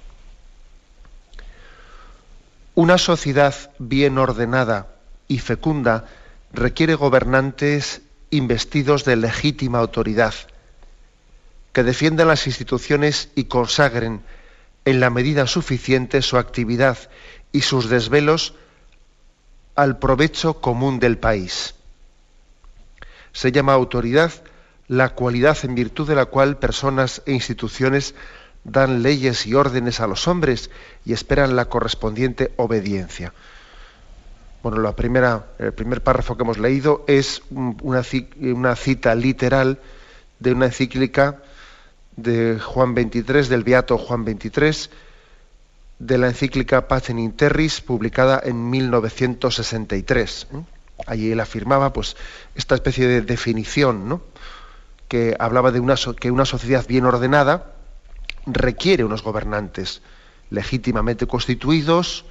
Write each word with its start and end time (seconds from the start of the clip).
Una 2.75 2.97
sociedad 2.97 3.53
bien 3.77 4.17
ordenada 4.17 4.87
y 5.27 5.39
fecunda 5.39 6.05
requiere 6.51 6.95
gobernantes 6.95 8.01
investidos 8.29 9.05
de 9.05 9.15
legítima 9.15 9.79
autoridad, 9.79 10.33
que 11.73 11.83
defiendan 11.83 12.27
las 12.27 12.47
instituciones 12.47 13.29
y 13.35 13.45
consagren 13.45 14.21
en 14.85 14.99
la 14.99 15.09
medida 15.09 15.47
suficiente 15.47 16.21
su 16.21 16.37
actividad 16.37 16.97
y 17.51 17.61
sus 17.61 17.89
desvelos 17.89 18.55
al 19.75 19.99
provecho 19.99 20.61
común 20.61 20.99
del 20.99 21.17
país. 21.17 21.75
Se 23.31 23.51
llama 23.51 23.73
autoridad 23.73 24.31
la 24.87 25.09
cualidad 25.09 25.57
en 25.63 25.75
virtud 25.75 26.07
de 26.07 26.15
la 26.15 26.25
cual 26.25 26.57
personas 26.57 27.21
e 27.25 27.31
instituciones 27.31 28.15
dan 28.63 29.03
leyes 29.03 29.45
y 29.45 29.53
órdenes 29.53 29.99
a 29.99 30.07
los 30.07 30.27
hombres 30.27 30.69
y 31.05 31.13
esperan 31.13 31.55
la 31.55 31.65
correspondiente 31.65 32.51
obediencia. 32.57 33.33
Bueno, 34.61 34.93
el 35.59 35.73
primer 35.73 36.03
párrafo 36.03 36.35
que 36.35 36.43
hemos 36.43 36.57
leído 36.57 37.05
es 37.07 37.41
una, 37.49 38.03
una 38.41 38.75
cita 38.75 39.15
literal 39.15 39.79
de 40.39 40.51
una 40.51 40.65
encíclica 40.65 41.37
de 42.17 42.59
Juan 42.59 42.93
23, 42.93 43.47
del 43.47 43.63
Beato 43.63 43.97
Juan 43.97 44.25
23, 44.25 44.89
de 45.99 46.17
la 46.17 46.27
encíclica 46.27 46.89
Pacem 46.89 47.19
in 47.19 47.31
Terris, 47.31 47.79
publicada 47.79 48.41
en 48.43 48.69
1963. 48.69 50.47
¿eh? 50.53 50.57
Allí 51.07 51.31
él 51.31 51.39
afirmaba 51.39 51.93
pues, 51.93 52.17
esta 52.55 52.75
especie 52.75 53.07
de 53.07 53.21
definición, 53.21 54.09
¿no? 54.09 54.21
que 55.07 55.35
hablaba 55.39 55.71
de 55.71 55.79
una, 55.79 55.95
que 56.19 56.31
una 56.31 56.45
sociedad 56.45 56.85
bien 56.85 57.05
ordenada 57.05 57.73
requiere 58.45 59.05
unos 59.05 59.23
gobernantes 59.23 60.01
legítimamente 60.49 61.27
constituidos 61.27 62.25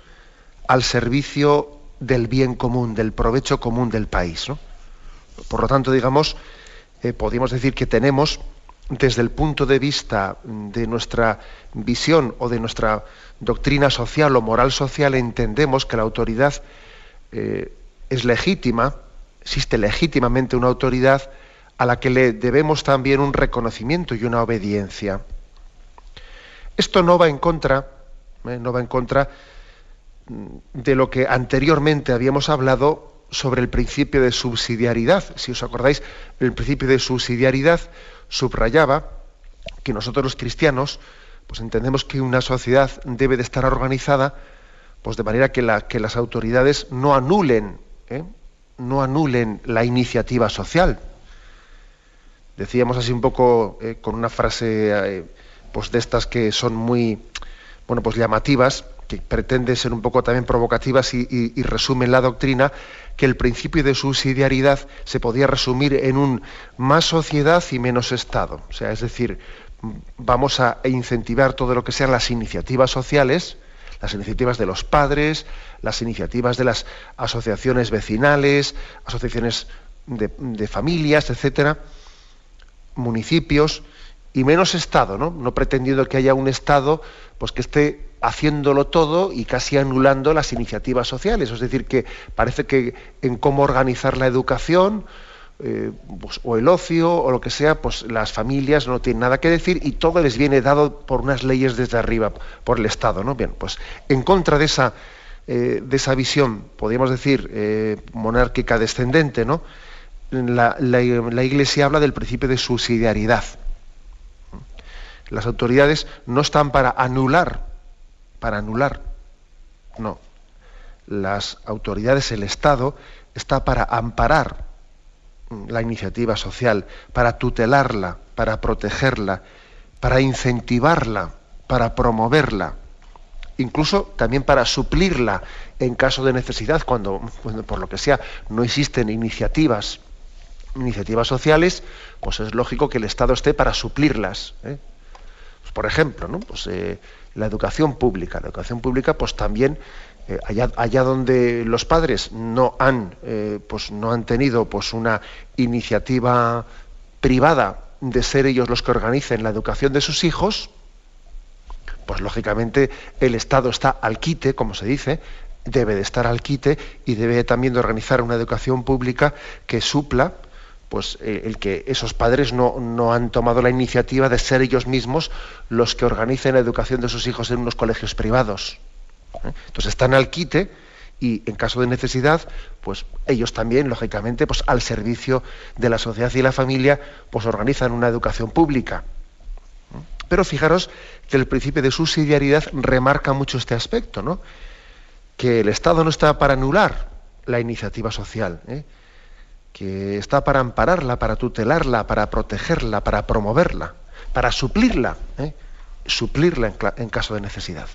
al 0.66 0.83
servicio 0.83 1.78
del 2.00 2.26
bien 2.26 2.54
común, 2.54 2.94
del 2.94 3.12
provecho 3.12 3.60
común 3.60 3.91
del 3.91 4.06
país. 4.06 4.47
Por 5.48 5.60
lo 5.60 5.69
tanto, 5.69 5.92
digamos, 5.92 6.36
eh, 7.03 7.12
podríamos 7.12 7.50
decir 7.50 7.75
que 7.75 7.86
tenemos, 7.86 8.41
desde 8.88 9.22
el 9.22 9.31
punto 9.31 9.66
de 9.66 9.78
vista 9.78 10.38
de 10.44 10.86
nuestra 10.86 11.41
visión 11.75 12.34
o 12.38 12.48
de 12.48 12.59
nuestra 12.59 13.04
doctrina 13.41 13.91
social 13.91 14.34
o 14.34 14.42
moral 14.42 14.72
social, 14.72 15.14
entendemos 15.14 15.86
que 15.86 15.97
la 15.97 16.03
autoridad 16.03 16.54
eh, 17.32 17.72
es 18.09 18.25
legítima, 18.25 18.97
existe 19.42 19.78
legítimamente 19.78 20.56
una 20.56 20.69
autoridad 20.69 21.30
a 21.76 21.86
la 21.86 22.00
que 22.00 22.10
le 22.10 22.32
debemos 22.32 22.82
también 22.82 23.20
un 23.20 23.32
reconocimiento 23.32 24.15
y 24.15 24.25
una 24.25 24.42
obediencia. 24.42 25.20
Esto 26.76 27.03
no 27.03 27.19
va 27.19 27.28
en 27.28 27.38
contra, 27.38 27.86
eh, 28.44 28.59
no 28.60 28.72
va 28.72 28.80
en 28.80 28.86
contra 28.86 29.28
de 30.28 30.94
lo 30.94 31.11
que 31.11 31.27
anteriormente 31.27 32.12
habíamos 32.12 32.49
hablado 32.49 33.25
sobre 33.31 33.61
el 33.61 33.69
principio 33.69 34.22
de 34.22 34.33
subsidiariedad. 34.33 35.25
Si 35.37 35.53
os 35.53 35.62
acordáis, 35.62 36.03
el 36.41 36.53
principio 36.53 36.89
de 36.89 36.99
subsidiariedad 36.99 37.81
subrayaba 38.28 39.11
que 39.83 39.93
nosotros 39.93 40.25
los 40.25 40.37
cristianos 40.37 41.00
pues 41.47 41.61
entendemos 41.61 42.05
que 42.05 42.21
una 42.21 42.43
sociedad 42.43 42.91
debe 43.05 43.37
de 43.37 43.43
estar 43.43 43.65
organizada 43.65 44.34
pues 45.03 45.16
de 45.16 45.22
manera 45.22 45.53
que, 45.53 45.62
las 45.62 46.16
autoridades 46.16 46.89
no 46.91 47.15
anulen, 47.15 47.78
¿eh? 48.09 48.25
no 48.77 49.03
anulen 49.03 49.60
la 49.65 49.84
iniciativa 49.84 50.50
social. 50.50 50.99
Decíamos 52.56 52.97
así 52.97 53.12
un 53.12 53.21
poco 53.21 53.78
eh, 53.81 53.99
con 54.00 54.15
una 54.15 54.28
frase 54.28 54.91
eh, 54.93 55.25
pues 55.72 55.91
de 55.91 55.99
estas 55.99 56.27
que 56.27 56.53
son 56.53 56.75
muy 56.75 57.19
bueno 57.87 58.03
pues 58.03 58.16
llamativas 58.16 58.84
que 59.08 59.16
pretende 59.16 59.74
ser 59.74 59.92
un 59.94 60.02
poco 60.02 60.22
también 60.22 60.44
provocativas 60.44 61.14
y, 61.14 61.62
resumen 61.62 62.12
la 62.12 62.20
doctrina, 62.20 62.70
que 63.16 63.24
el 63.24 63.36
principio 63.36 63.82
de 63.82 63.94
subsidiariedad 63.94 64.86
se 65.04 65.19
podía 65.19 65.46
resumir 65.46 65.94
en 65.94 66.19
un 66.19 66.42
más 66.76 67.06
sociedad 67.06 67.64
y 67.72 67.78
menos 67.78 68.12
Estado. 68.12 68.60
O 68.68 68.72
sea, 68.72 68.92
es 68.92 69.00
decir, 69.00 69.38
vamos 70.18 70.60
a 70.60 70.78
incentivar 70.84 71.54
todo 71.54 71.74
lo 71.74 71.82
que 71.82 71.92
sean 71.92 72.12
las 72.12 72.30
iniciativas 72.30 72.91
sociales, 72.91 73.56
las 74.02 74.12
iniciativas 74.12 74.59
de 74.59 74.66
los 74.66 74.84
padres, 74.84 75.47
las 75.80 76.03
iniciativas 76.03 76.59
de 76.59 76.65
las 76.65 76.84
asociaciones 77.16 77.91
vecinales, 77.91 78.74
asociaciones 79.06 79.68
de, 80.06 80.68
familias, 80.68 81.30
etcétera, 81.30 81.78
municipios, 82.94 83.83
y 84.34 84.44
menos 84.44 84.74
Estado, 84.74 85.16
¿no? 85.16 85.30
No 85.30 85.54
pretendiendo 85.54 86.06
que 86.06 86.18
haya 86.18 86.34
un 86.34 86.47
Estado 86.47 87.03
pues 87.38 87.53
que 87.53 87.62
esté 87.62 88.08
haciéndolo 88.20 88.86
todo 88.86 89.32
y 89.32 89.44
casi 89.44 89.78
anulando 89.78 90.34
las 90.34 90.53
iniciativas 90.53 91.09
sociales. 91.09 91.50
Es 91.50 91.60
decir, 91.60 91.84
que 91.84 92.04
parece 92.34 92.66
que 92.66 92.94
en 93.22 93.36
cómo 93.36 93.62
organizar 93.62 94.16
la 94.16 94.26
educación 94.26 95.04
eh, 95.60 95.91
pues, 96.20 96.41
o 96.44 96.56
el 96.56 96.68
ocio 96.68 97.12
o 97.12 97.30
lo 97.30 97.41
que 97.41 97.50
sea, 97.50 97.82
pues 97.82 98.03
las 98.03 98.32
familias 98.32 98.86
no 98.86 99.00
tienen 99.00 99.20
nada 99.20 99.41
que 99.41 99.50
decir 99.50 99.80
y 99.82 99.92
todo 99.92 100.22
les 100.22 100.38
viene 100.38 100.60
dado 100.60 101.00
por 101.00 101.20
unas 101.20 101.42
leyes 101.42 101.76
desde 101.76 101.98
arriba, 101.98 102.32
por 102.65 102.78
el 102.78 102.86
Estado. 102.86 103.24
¿no? 103.24 103.34
Bien, 103.34 103.53
pues 103.56 103.78
en 104.09 104.22
contra 104.22 104.59
de 104.59 104.66
esa, 104.66 104.94
eh, 105.47 105.82
de 105.82 105.97
esa 105.97 106.14
visión, 106.14 106.64
podríamos 106.76 107.10
decir, 107.10 107.50
eh, 107.53 107.97
monárquica 108.12 108.78
descendente, 108.78 109.44
¿no? 109.44 109.62
La, 110.30 110.76
la 110.78 111.42
Iglesia 111.42 111.86
habla 111.86 112.00
del 112.00 112.12
principio 112.12 112.50
de 112.50 112.59
subsidiariedad. 112.59 113.44
Las 115.30 115.47
autoridades 115.47 116.06
no 116.26 116.42
están 116.42 116.71
para 116.71 116.91
anular 116.91 117.67
para 118.40 118.58
anular. 118.58 119.00
No. 119.98 120.18
Las 121.06 121.58
autoridades, 121.64 122.32
el 122.32 122.42
Estado, 122.42 122.96
está 123.34 123.64
para 123.64 123.84
amparar 123.84 124.64
la 125.68 125.80
iniciativa 125.80 126.36
social, 126.36 126.86
para 127.12 127.38
tutelarla, 127.38 128.18
para 128.34 128.60
protegerla, 128.60 129.42
para 130.00 130.20
incentivarla, 130.20 131.32
para 131.66 131.94
promoverla, 131.94 132.74
incluso 133.56 134.12
también 134.16 134.42
para 134.42 134.64
suplirla 134.66 135.42
en 135.78 135.94
caso 135.94 136.24
de 136.24 136.32
necesidad, 136.32 136.82
cuando, 136.84 137.20
por 137.66 137.78
lo 137.78 137.88
que 137.88 137.98
sea 137.98 138.20
no 138.48 138.62
existen 138.62 139.08
iniciativas 139.08 140.00
iniciativas 140.76 141.26
sociales, 141.26 141.82
pues 142.20 142.40
es 142.40 142.54
lógico 142.54 142.88
que 142.88 142.98
el 142.98 143.04
Estado 143.04 143.32
esté 143.32 143.54
para 143.54 143.74
suplirlas. 143.74 144.54
¿eh? 144.64 144.78
Por 145.78 145.86
ejemplo, 145.86 146.27
¿no? 146.27 146.41
pues, 146.41 146.66
eh, 146.66 146.98
la 147.36 147.47
educación 147.47 147.95
pública. 147.95 148.41
La 148.41 148.48
educación 148.48 148.80
pública, 148.80 149.16
pues 149.16 149.36
también 149.36 149.78
eh, 150.27 150.36
allá, 150.45 151.04
donde 151.04 151.65
los 151.65 151.84
padres 151.84 152.33
no 152.33 152.75
han, 152.80 153.15
pues, 153.69 153.92
no 153.92 154.10
han 154.10 154.25
tenido 154.25 154.65
pues, 154.65 154.92
una 154.92 155.21
iniciativa 155.57 156.66
privada 157.21 157.78
de 158.01 158.25
ser 158.25 158.47
ellos 158.47 158.69
los 158.69 158.83
que 158.83 158.91
organicen 158.91 159.45
la 159.45 159.51
educación 159.51 159.92
de 159.92 160.01
sus 160.01 160.25
hijos, 160.25 160.71
pues 162.07 162.21
lógicamente 162.21 162.91
el 163.21 163.36
Estado 163.36 163.71
está 163.71 163.91
al 163.91 164.19
quite, 164.19 164.57
como 164.57 164.74
se 164.74 164.84
dice, 164.84 165.21
debe 165.65 165.95
de 165.95 166.01
estar 166.01 166.27
al 166.27 166.42
quite 166.42 166.77
y 167.07 167.15
debe 167.15 167.45
también 167.45 167.72
de 167.72 167.78
organizar 167.78 168.21
una 168.21 168.34
educación 168.34 168.83
pública 168.83 169.33
que 169.69 169.81
supla 169.81 170.33
pues 170.88 171.18
eh, 171.20 171.42
el 171.44 171.58
que 171.58 171.84
esos 171.86 172.14
padres 172.14 172.52
no, 172.52 173.12
han 173.12 173.30
tomado 173.30 173.62
la 173.62 173.70
iniciativa 173.70 174.28
de 174.28 174.38
ser 174.38 174.62
ellos 174.62 174.86
mismos 174.86 175.30
los 175.68 175.94
que 175.94 176.06
organicen 176.06 176.54
la 176.54 176.60
educación 176.60 177.00
de 177.00 177.08
sus 177.08 177.26
hijos 177.26 177.50
en 177.50 177.58
unos 177.58 177.74
colegios 177.74 178.14
privados. 178.14 178.78
¿eh? 179.44 179.52
Entonces 179.66 179.90
están 179.90 180.14
al 180.14 180.30
quite 180.30 180.70
y 181.20 181.42
en 181.46 181.56
caso 181.56 181.80
de 181.80 181.88
necesidad, 181.88 182.48
pues 182.80 183.04
ellos 183.26 183.52
también, 183.52 183.88
lógicamente, 183.88 184.46
pues 184.46 184.62
al 184.66 184.80
servicio 184.80 185.42
de 185.76 185.88
la 185.88 185.98
sociedad 185.98 186.32
y 186.34 186.42
la 186.42 186.52
familia, 186.52 187.00
pues 187.30 187.44
organizan 187.44 187.92
una 187.92 188.08
educación 188.08 188.50
pública. 188.50 189.02
¿eh? 189.94 189.98
Pero 190.28 190.44
fijaros 190.44 190.90
que 191.28 191.36
el 191.36 191.46
principio 191.46 191.82
de 191.82 191.90
subsidiariedad 191.90 192.64
remarca 192.72 193.32
mucho 193.32 193.58
este 193.58 193.74
aspecto, 193.74 194.22
¿no? 194.22 194.40
Que 195.36 195.60
el 195.60 195.68
Estado 195.68 196.02
no 196.02 196.10
está 196.10 196.38
para 196.38 196.54
anular 196.54 197.08
la 197.46 197.60
iniciativa 197.60 198.10
social 198.10 198.60
que 199.72 200.18
está 200.18 200.44
para 200.44 200.60
ampararla, 200.60 201.18
para 201.18 201.36
tutelarla, 201.36 202.06
para 202.06 202.30
protegerla, 202.30 203.03
para 203.04 203.26
promoverla, 203.26 203.94
para 204.32 204.53
suplirla, 204.53 205.16
¿eh? 205.38 205.54
suplirla 206.06 206.72
en, 206.97 207.09
caso 207.09 207.34
de 207.34 207.41
necesidad. 207.41 207.88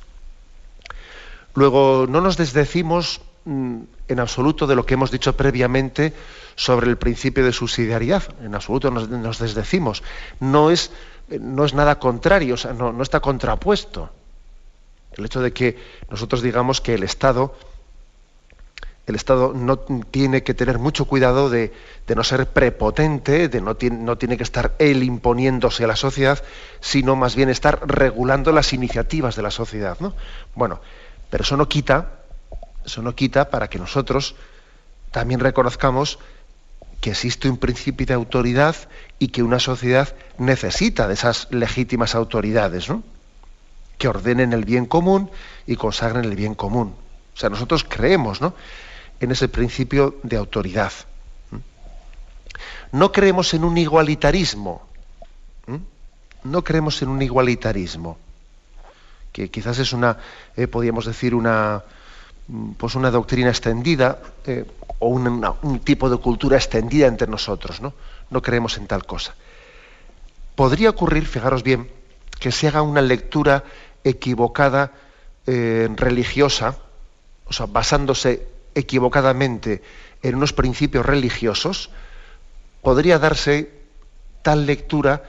Luego, 1.55 2.05
no 2.07 2.21
nos 2.21 2.37
desdecimos 2.37 3.21
mm, 3.45 3.81
en 4.07 4.19
absoluto 4.19 4.67
de 4.67 4.75
lo 4.75 4.85
que 4.85 4.93
hemos 4.95 5.11
dicho 5.11 5.35
previamente 5.35 6.13
sobre 6.55 6.89
el 6.89 6.97
principio 6.97 7.43
de 7.43 7.51
subsidiariedad, 7.51 8.23
en 8.41 8.55
absoluto 8.55 8.91
nos, 8.91 9.39
desdecimos. 9.39 10.03
No 10.39 10.71
es, 10.71 10.91
no 11.27 11.65
es 11.65 11.73
nada 11.73 11.99
contrario, 11.99 12.55
o 12.55 12.57
sea, 12.57 12.73
no, 12.73 12.91
no 12.93 13.03
está 13.03 13.19
contrapuesto. 13.19 14.09
El 15.17 15.25
hecho 15.25 15.41
de 15.41 15.53
que 15.53 15.77
nosotros 16.09 16.41
digamos 16.41 16.81
que 16.81 16.95
el 16.95 17.03
Estado 17.03 17.55
el 19.05 19.15
Estado 19.15 19.53
no 19.53 19.77
tiene 19.77 20.43
que 20.43 20.53
tener 20.53 20.79
mucho 20.79 21.05
cuidado 21.05 21.49
de, 21.49 21.73
no 22.15 22.23
ser 22.23 22.47
prepotente, 22.47 23.49
de 23.49 23.59
no, 23.59 23.75
no, 23.91 24.17
tiene 24.17 24.37
que 24.37 24.43
estar 24.43 24.75
él 24.79 25.03
imponiéndose 25.03 25.83
a 25.83 25.87
la 25.87 25.95
sociedad, 25.97 26.41
sino 26.79 27.15
más 27.15 27.35
bien 27.35 27.49
estar 27.49 27.81
regulando 27.85 28.51
las 28.53 28.71
iniciativas 28.71 29.35
de 29.35 29.41
la 29.41 29.51
sociedad. 29.51 29.97
¿no? 29.99 30.13
Bueno, 30.55 30.79
pero 31.29 31.43
eso 31.43 31.57
no 31.57 31.67
quita, 31.67 32.21
eso 32.85 33.01
no 33.01 33.13
quita 33.13 33.49
para 33.49 33.69
que 33.69 33.77
nosotros 33.77 34.35
también 35.11 35.41
reconozcamos 35.41 36.19
que 37.01 37.11
existe 37.11 37.49
un 37.49 37.57
principio 37.57 38.05
de 38.05 38.13
autoridad 38.13 38.75
y 39.19 39.27
que 39.27 39.43
una 39.43 39.59
sociedad 39.59 40.15
necesita 40.37 41.09
de 41.09 41.15
esas 41.15 41.49
legítimas 41.51 42.15
autoridades, 42.15 42.87
¿no? 42.87 43.03
que 43.97 44.07
ordenen 44.07 44.53
el 44.53 44.63
bien 44.63 44.85
común 44.85 45.29
y 45.67 45.75
consagren 45.75 46.23
el 46.23 46.35
bien 46.37 46.55
común. 46.55 46.95
O 47.35 47.37
sea, 47.37 47.49
nosotros 47.49 47.85
creemos, 47.87 48.41
¿no? 48.41 48.53
En 49.23 49.31
ese 49.31 49.47
principio 49.47 50.15
de 50.23 50.37
autoridad. 50.37 50.91
No 52.91 53.11
creemos 53.11 53.53
en 53.53 53.63
un 53.63 53.77
igualitarismo. 53.77 54.81
No 56.43 56.63
creemos 56.63 57.01
en 57.01 57.09
un 57.09 57.21
igualitarismo. 57.21 58.17
Que 59.31 59.49
quizás 59.49 59.79
es 59.79 59.93
una, 59.93 60.17
eh, 60.55 60.67
podríamos 60.67 61.05
decir, 61.05 61.33
una, 61.33 61.83
pues 62.77 62.95
una 62.95 63.09
doctrina 63.09 63.49
extendida 63.49 64.19
eh, 64.45 64.65
o 64.99 65.07
un 65.07 65.79
tipo 65.79 66.09
de 66.09 66.17
cultura 66.17 66.57
extendida 66.57 67.07
entre 67.07 67.27
nosotros. 67.27 67.81
¿no? 67.81 67.93
no 68.29 68.41
creemos 68.41 68.77
en 68.77 68.87
tal 68.87 69.05
cosa. 69.05 69.35
Podría 70.55 70.89
ocurrir, 70.89 71.25
fijaros 71.25 71.63
bien, 71.63 71.89
que 72.39 72.51
se 72.51 72.67
haga 72.67 72.81
una 72.81 73.01
lectura 73.01 73.63
equivocada 74.03 74.91
eh, 75.47 75.87
religiosa, 75.95 76.77
o 77.45 77.53
sea, 77.53 77.67
basándose 77.67 78.52
equivocadamente 78.75 79.81
en 80.21 80.35
unos 80.35 80.53
principios 80.53 81.05
religiosos, 81.05 81.89
podría 82.81 83.19
darse 83.19 83.71
tal 84.41 84.65
lectura 84.65 85.23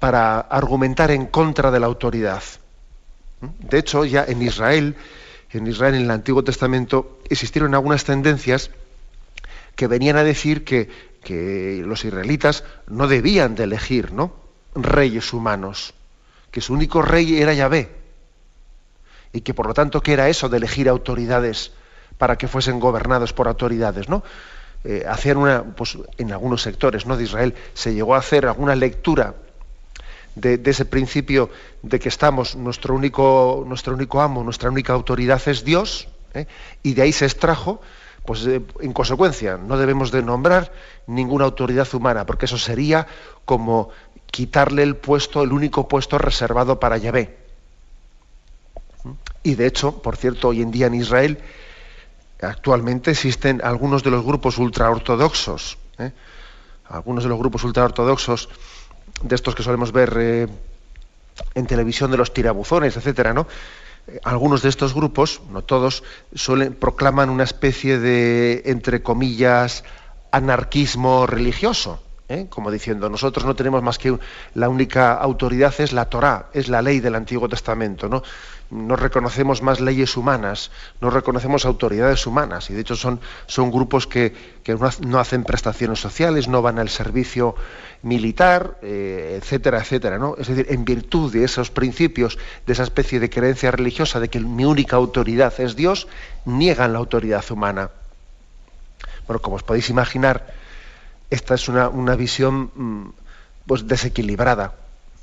para 0.00 0.40
argumentar 0.40 1.10
en 1.10 1.26
contra 1.26 1.70
de 1.70 1.80
la 1.80 1.86
autoridad. 1.86 2.42
De 3.60 3.78
hecho, 3.78 4.04
ya 4.04 4.24
en 4.24 4.42
Israel, 4.42 4.96
en 5.50 5.66
Israel 5.66 5.94
en 5.94 6.02
el 6.02 6.10
Antiguo 6.10 6.42
Testamento, 6.42 7.20
existieron 7.28 7.74
algunas 7.74 8.04
tendencias 8.04 8.70
que 9.76 9.86
venían 9.86 10.16
a 10.16 10.24
decir 10.24 10.64
que, 10.64 11.12
los 11.86 12.04
israelitas 12.04 12.64
no 12.88 13.06
debían 13.06 13.54
de 13.54 13.62
elegir 13.62 14.12
¿no? 14.12 14.34
reyes 14.74 15.32
humanos, 15.32 15.94
que 16.50 16.60
su 16.60 16.72
único 16.72 17.00
rey 17.00 17.40
era 17.40 17.54
Yahvé, 17.54 17.90
y 19.32 19.42
que 19.42 19.54
por 19.54 19.66
lo 19.66 19.74
tanto, 19.74 20.02
¿qué 20.02 20.14
era 20.14 20.28
eso 20.28 20.48
de 20.48 20.56
elegir 20.56 20.88
autoridades 20.88 21.70
para 22.22 22.38
que 22.38 22.46
fuesen 22.46 22.78
gobernados 22.78 23.32
por 23.32 23.48
autoridades, 23.48 24.08
¿no? 24.08 24.22
Eh, 24.84 25.04
una, 25.34 25.64
pues, 25.64 25.98
en 26.18 26.30
algunos 26.30 26.62
sectores 26.62 27.04
¿no? 27.04 27.16
de 27.16 27.24
Israel 27.24 27.52
se 27.74 27.94
llegó 27.94 28.14
a 28.14 28.18
hacer 28.18 28.46
alguna 28.46 28.76
lectura 28.76 29.34
de, 30.36 30.60
ese 30.64 30.84
principio 30.84 31.50
de 31.82 31.98
que 31.98 32.08
estamos, 32.08 32.54
nuestro 32.54 32.94
único, 32.94 33.64
nuestro 33.66 33.94
único 33.94 34.20
amo, 34.20 34.44
nuestra 34.44 34.70
única 34.70 34.92
autoridad 34.92 35.42
es 35.46 35.64
Dios, 35.64 36.06
¿eh? 36.32 36.46
y 36.84 36.94
de 36.94 37.02
ahí 37.02 37.12
se 37.12 37.24
extrajo, 37.24 37.80
pues 38.24 38.46
eh, 38.46 38.62
en 38.78 38.92
consecuencia, 38.92 39.56
no 39.56 39.76
debemos 39.76 40.12
de 40.12 40.22
nombrar 40.22 40.70
ninguna 41.08 41.44
autoridad 41.44 41.92
humana, 41.92 42.24
porque 42.24 42.46
eso 42.46 42.56
sería 42.56 43.08
como 43.44 43.90
quitarle 44.30 44.84
el 44.84 44.94
puesto, 44.94 45.42
el 45.42 45.50
único 45.50 45.88
puesto 45.88 46.18
reservado 46.18 46.78
para 46.78 46.98
Yahvé. 46.98 47.36
Y 49.42 49.56
de 49.56 49.66
hecho, 49.66 50.00
por 50.02 50.16
cierto, 50.16 50.50
hoy 50.50 50.62
en 50.62 50.70
día 50.70 50.86
en 50.86 50.94
Israel 50.94 51.42
actualmente 52.42 53.12
existen 53.12 53.60
algunos 53.62 54.02
de 54.02 54.10
los 54.10 54.24
grupos 54.24 54.58
ultraortodoxos, 54.58 55.78
¿eh? 55.98 56.12
algunos 56.88 57.24
de 57.24 57.30
los 57.30 57.38
grupos 57.38 57.64
ultraortodoxos, 57.64 58.48
de 59.22 59.34
estos 59.34 59.54
que 59.54 59.62
solemos 59.62 59.92
ver 59.92 60.16
eh, 60.18 60.48
en 61.54 61.66
televisión 61.66 62.10
de 62.10 62.16
los 62.16 62.34
tirabuzones, 62.34 62.96
etcétera. 62.96 63.46
Eh, 64.06 64.20
algunos 64.24 64.62
de 64.62 64.68
estos 64.68 64.94
grupos, 64.94 65.40
no 65.50 65.62
todos, 65.62 66.02
suelen, 66.34 66.74
proclaman 66.74 67.30
una 67.30 67.44
especie 67.44 67.98
de, 67.98 68.62
entre 68.66 69.02
comillas, 69.02 69.84
anarquismo 70.30 71.26
religioso, 71.26 72.02
como 72.48 72.70
diciendo, 72.70 73.10
nosotros 73.10 73.44
no 73.44 73.54
tenemos 73.54 73.82
más 73.82 73.98
que 73.98 74.16
la 74.54 74.70
única 74.70 75.12
autoridad 75.12 75.74
es 75.78 75.92
la 75.92 76.06
Torá, 76.06 76.48
es 76.54 76.68
la 76.68 76.80
ley 76.80 77.00
del 77.00 77.14
Antiguo 77.14 77.46
Testamento, 77.46 78.08
¿no? 78.08 78.22
No 78.72 78.96
reconocemos 78.96 79.60
más 79.60 79.80
leyes 79.80 80.16
humanas, 80.16 80.70
no 81.02 81.10
reconocemos 81.10 81.66
autoridades 81.66 82.26
humanas, 82.26 82.70
y 82.70 82.72
de 82.72 82.80
hecho 82.80 82.96
son, 82.96 83.20
son 83.46 83.70
grupos 83.70 84.06
que, 84.06 84.32
no 85.00 85.18
hacen 85.18 85.44
prestaciones 85.44 86.00
sociales, 86.00 86.48
no 86.48 86.62
van 86.62 86.78
al 86.78 86.88
servicio 86.88 87.54
militar, 88.02 88.78
eh, 88.80 89.38
etcétera, 89.40 89.80
etcétera. 89.80 90.18
¿no? 90.18 90.36
Es 90.38 90.48
decir, 90.48 90.66
en 90.70 90.86
virtud 90.86 91.30
de 91.30 91.44
esos 91.44 91.70
principios, 91.70 92.38
de 92.66 92.72
esa 92.72 92.84
especie 92.84 93.20
de 93.20 93.28
creencia 93.28 93.70
religiosa 93.70 94.20
de 94.20 94.28
que 94.28 94.40
mi 94.40 94.64
única 94.64 94.96
autoridad 94.96 95.52
es 95.60 95.76
Dios, 95.76 96.08
niegan 96.46 96.94
la 96.94 96.98
autoridad 96.98 97.44
humana. 97.50 97.90
Bueno, 99.26 99.42
como 99.42 99.56
os 99.56 99.62
podéis 99.62 99.90
imaginar, 99.90 100.54
esta 101.28 101.54
es 101.54 101.68
una, 101.68 102.16
visión 102.16 102.70
mm, 102.74 103.10
pues, 103.66 103.86
desequilibrada, 103.86 104.72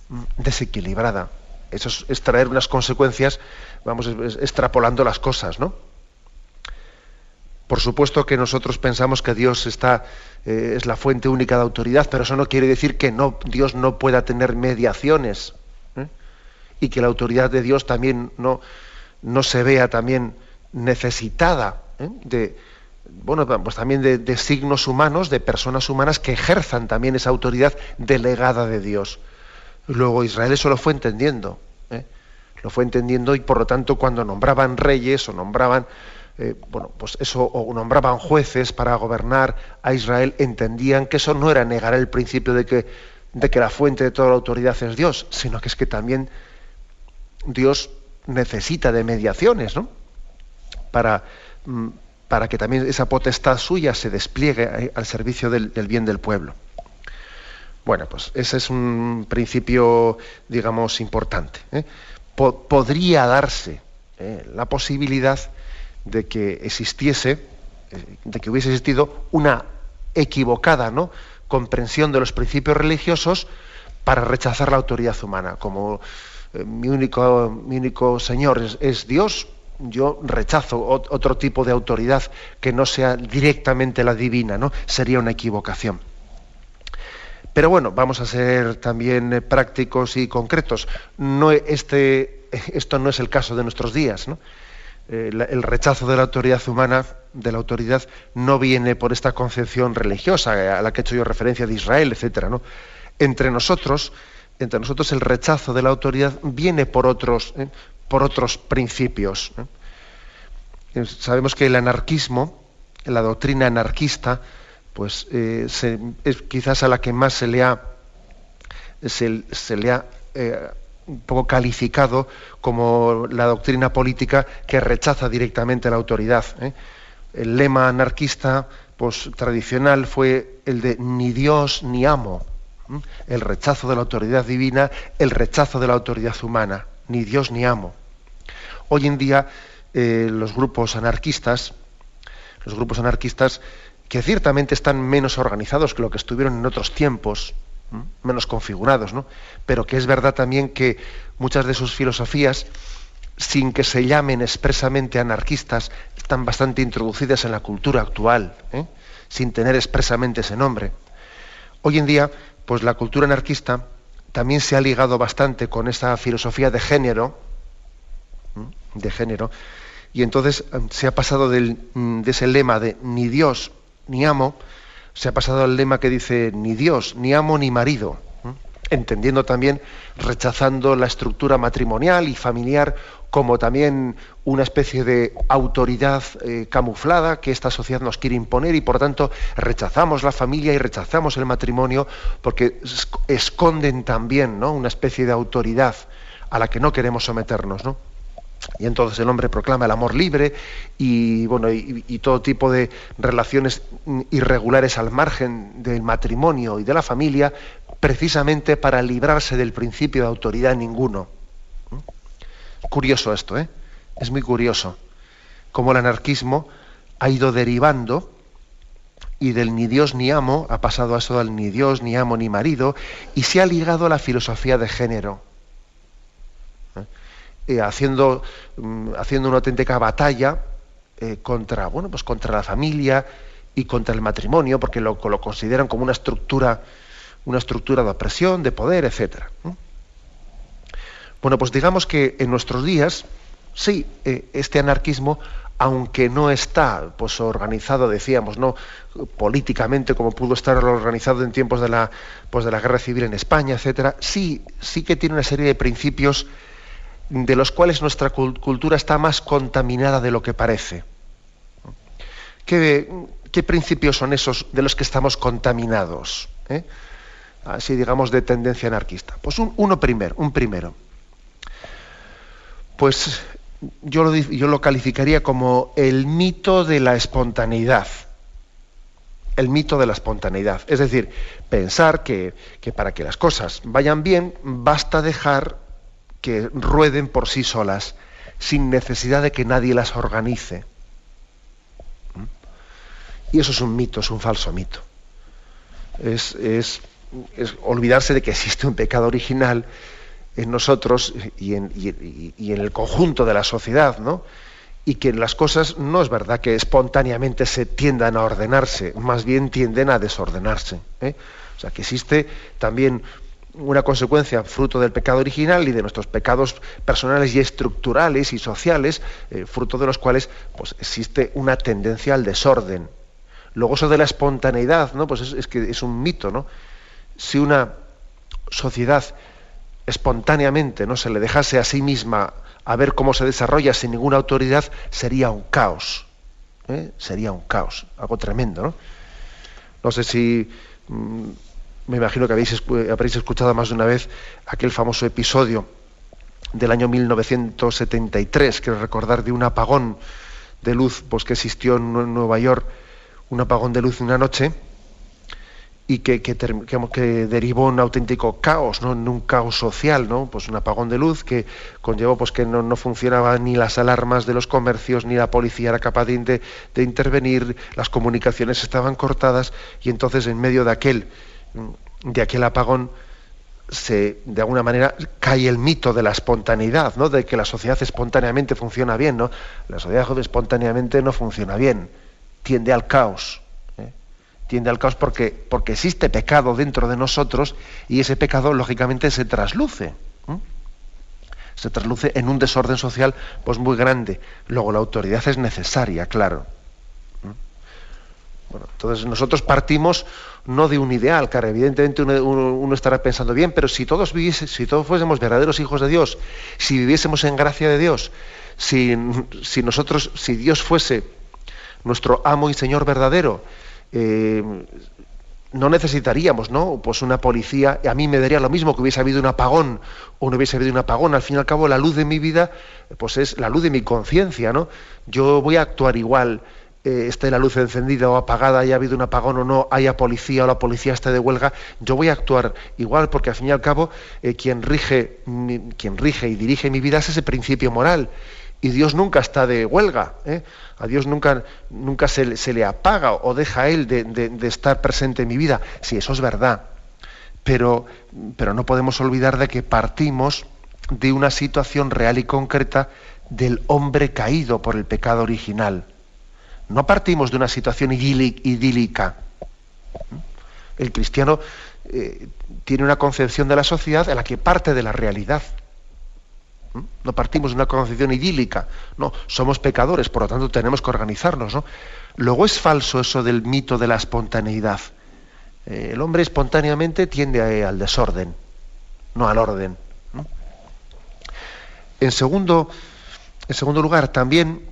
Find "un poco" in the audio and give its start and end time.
121.07-121.47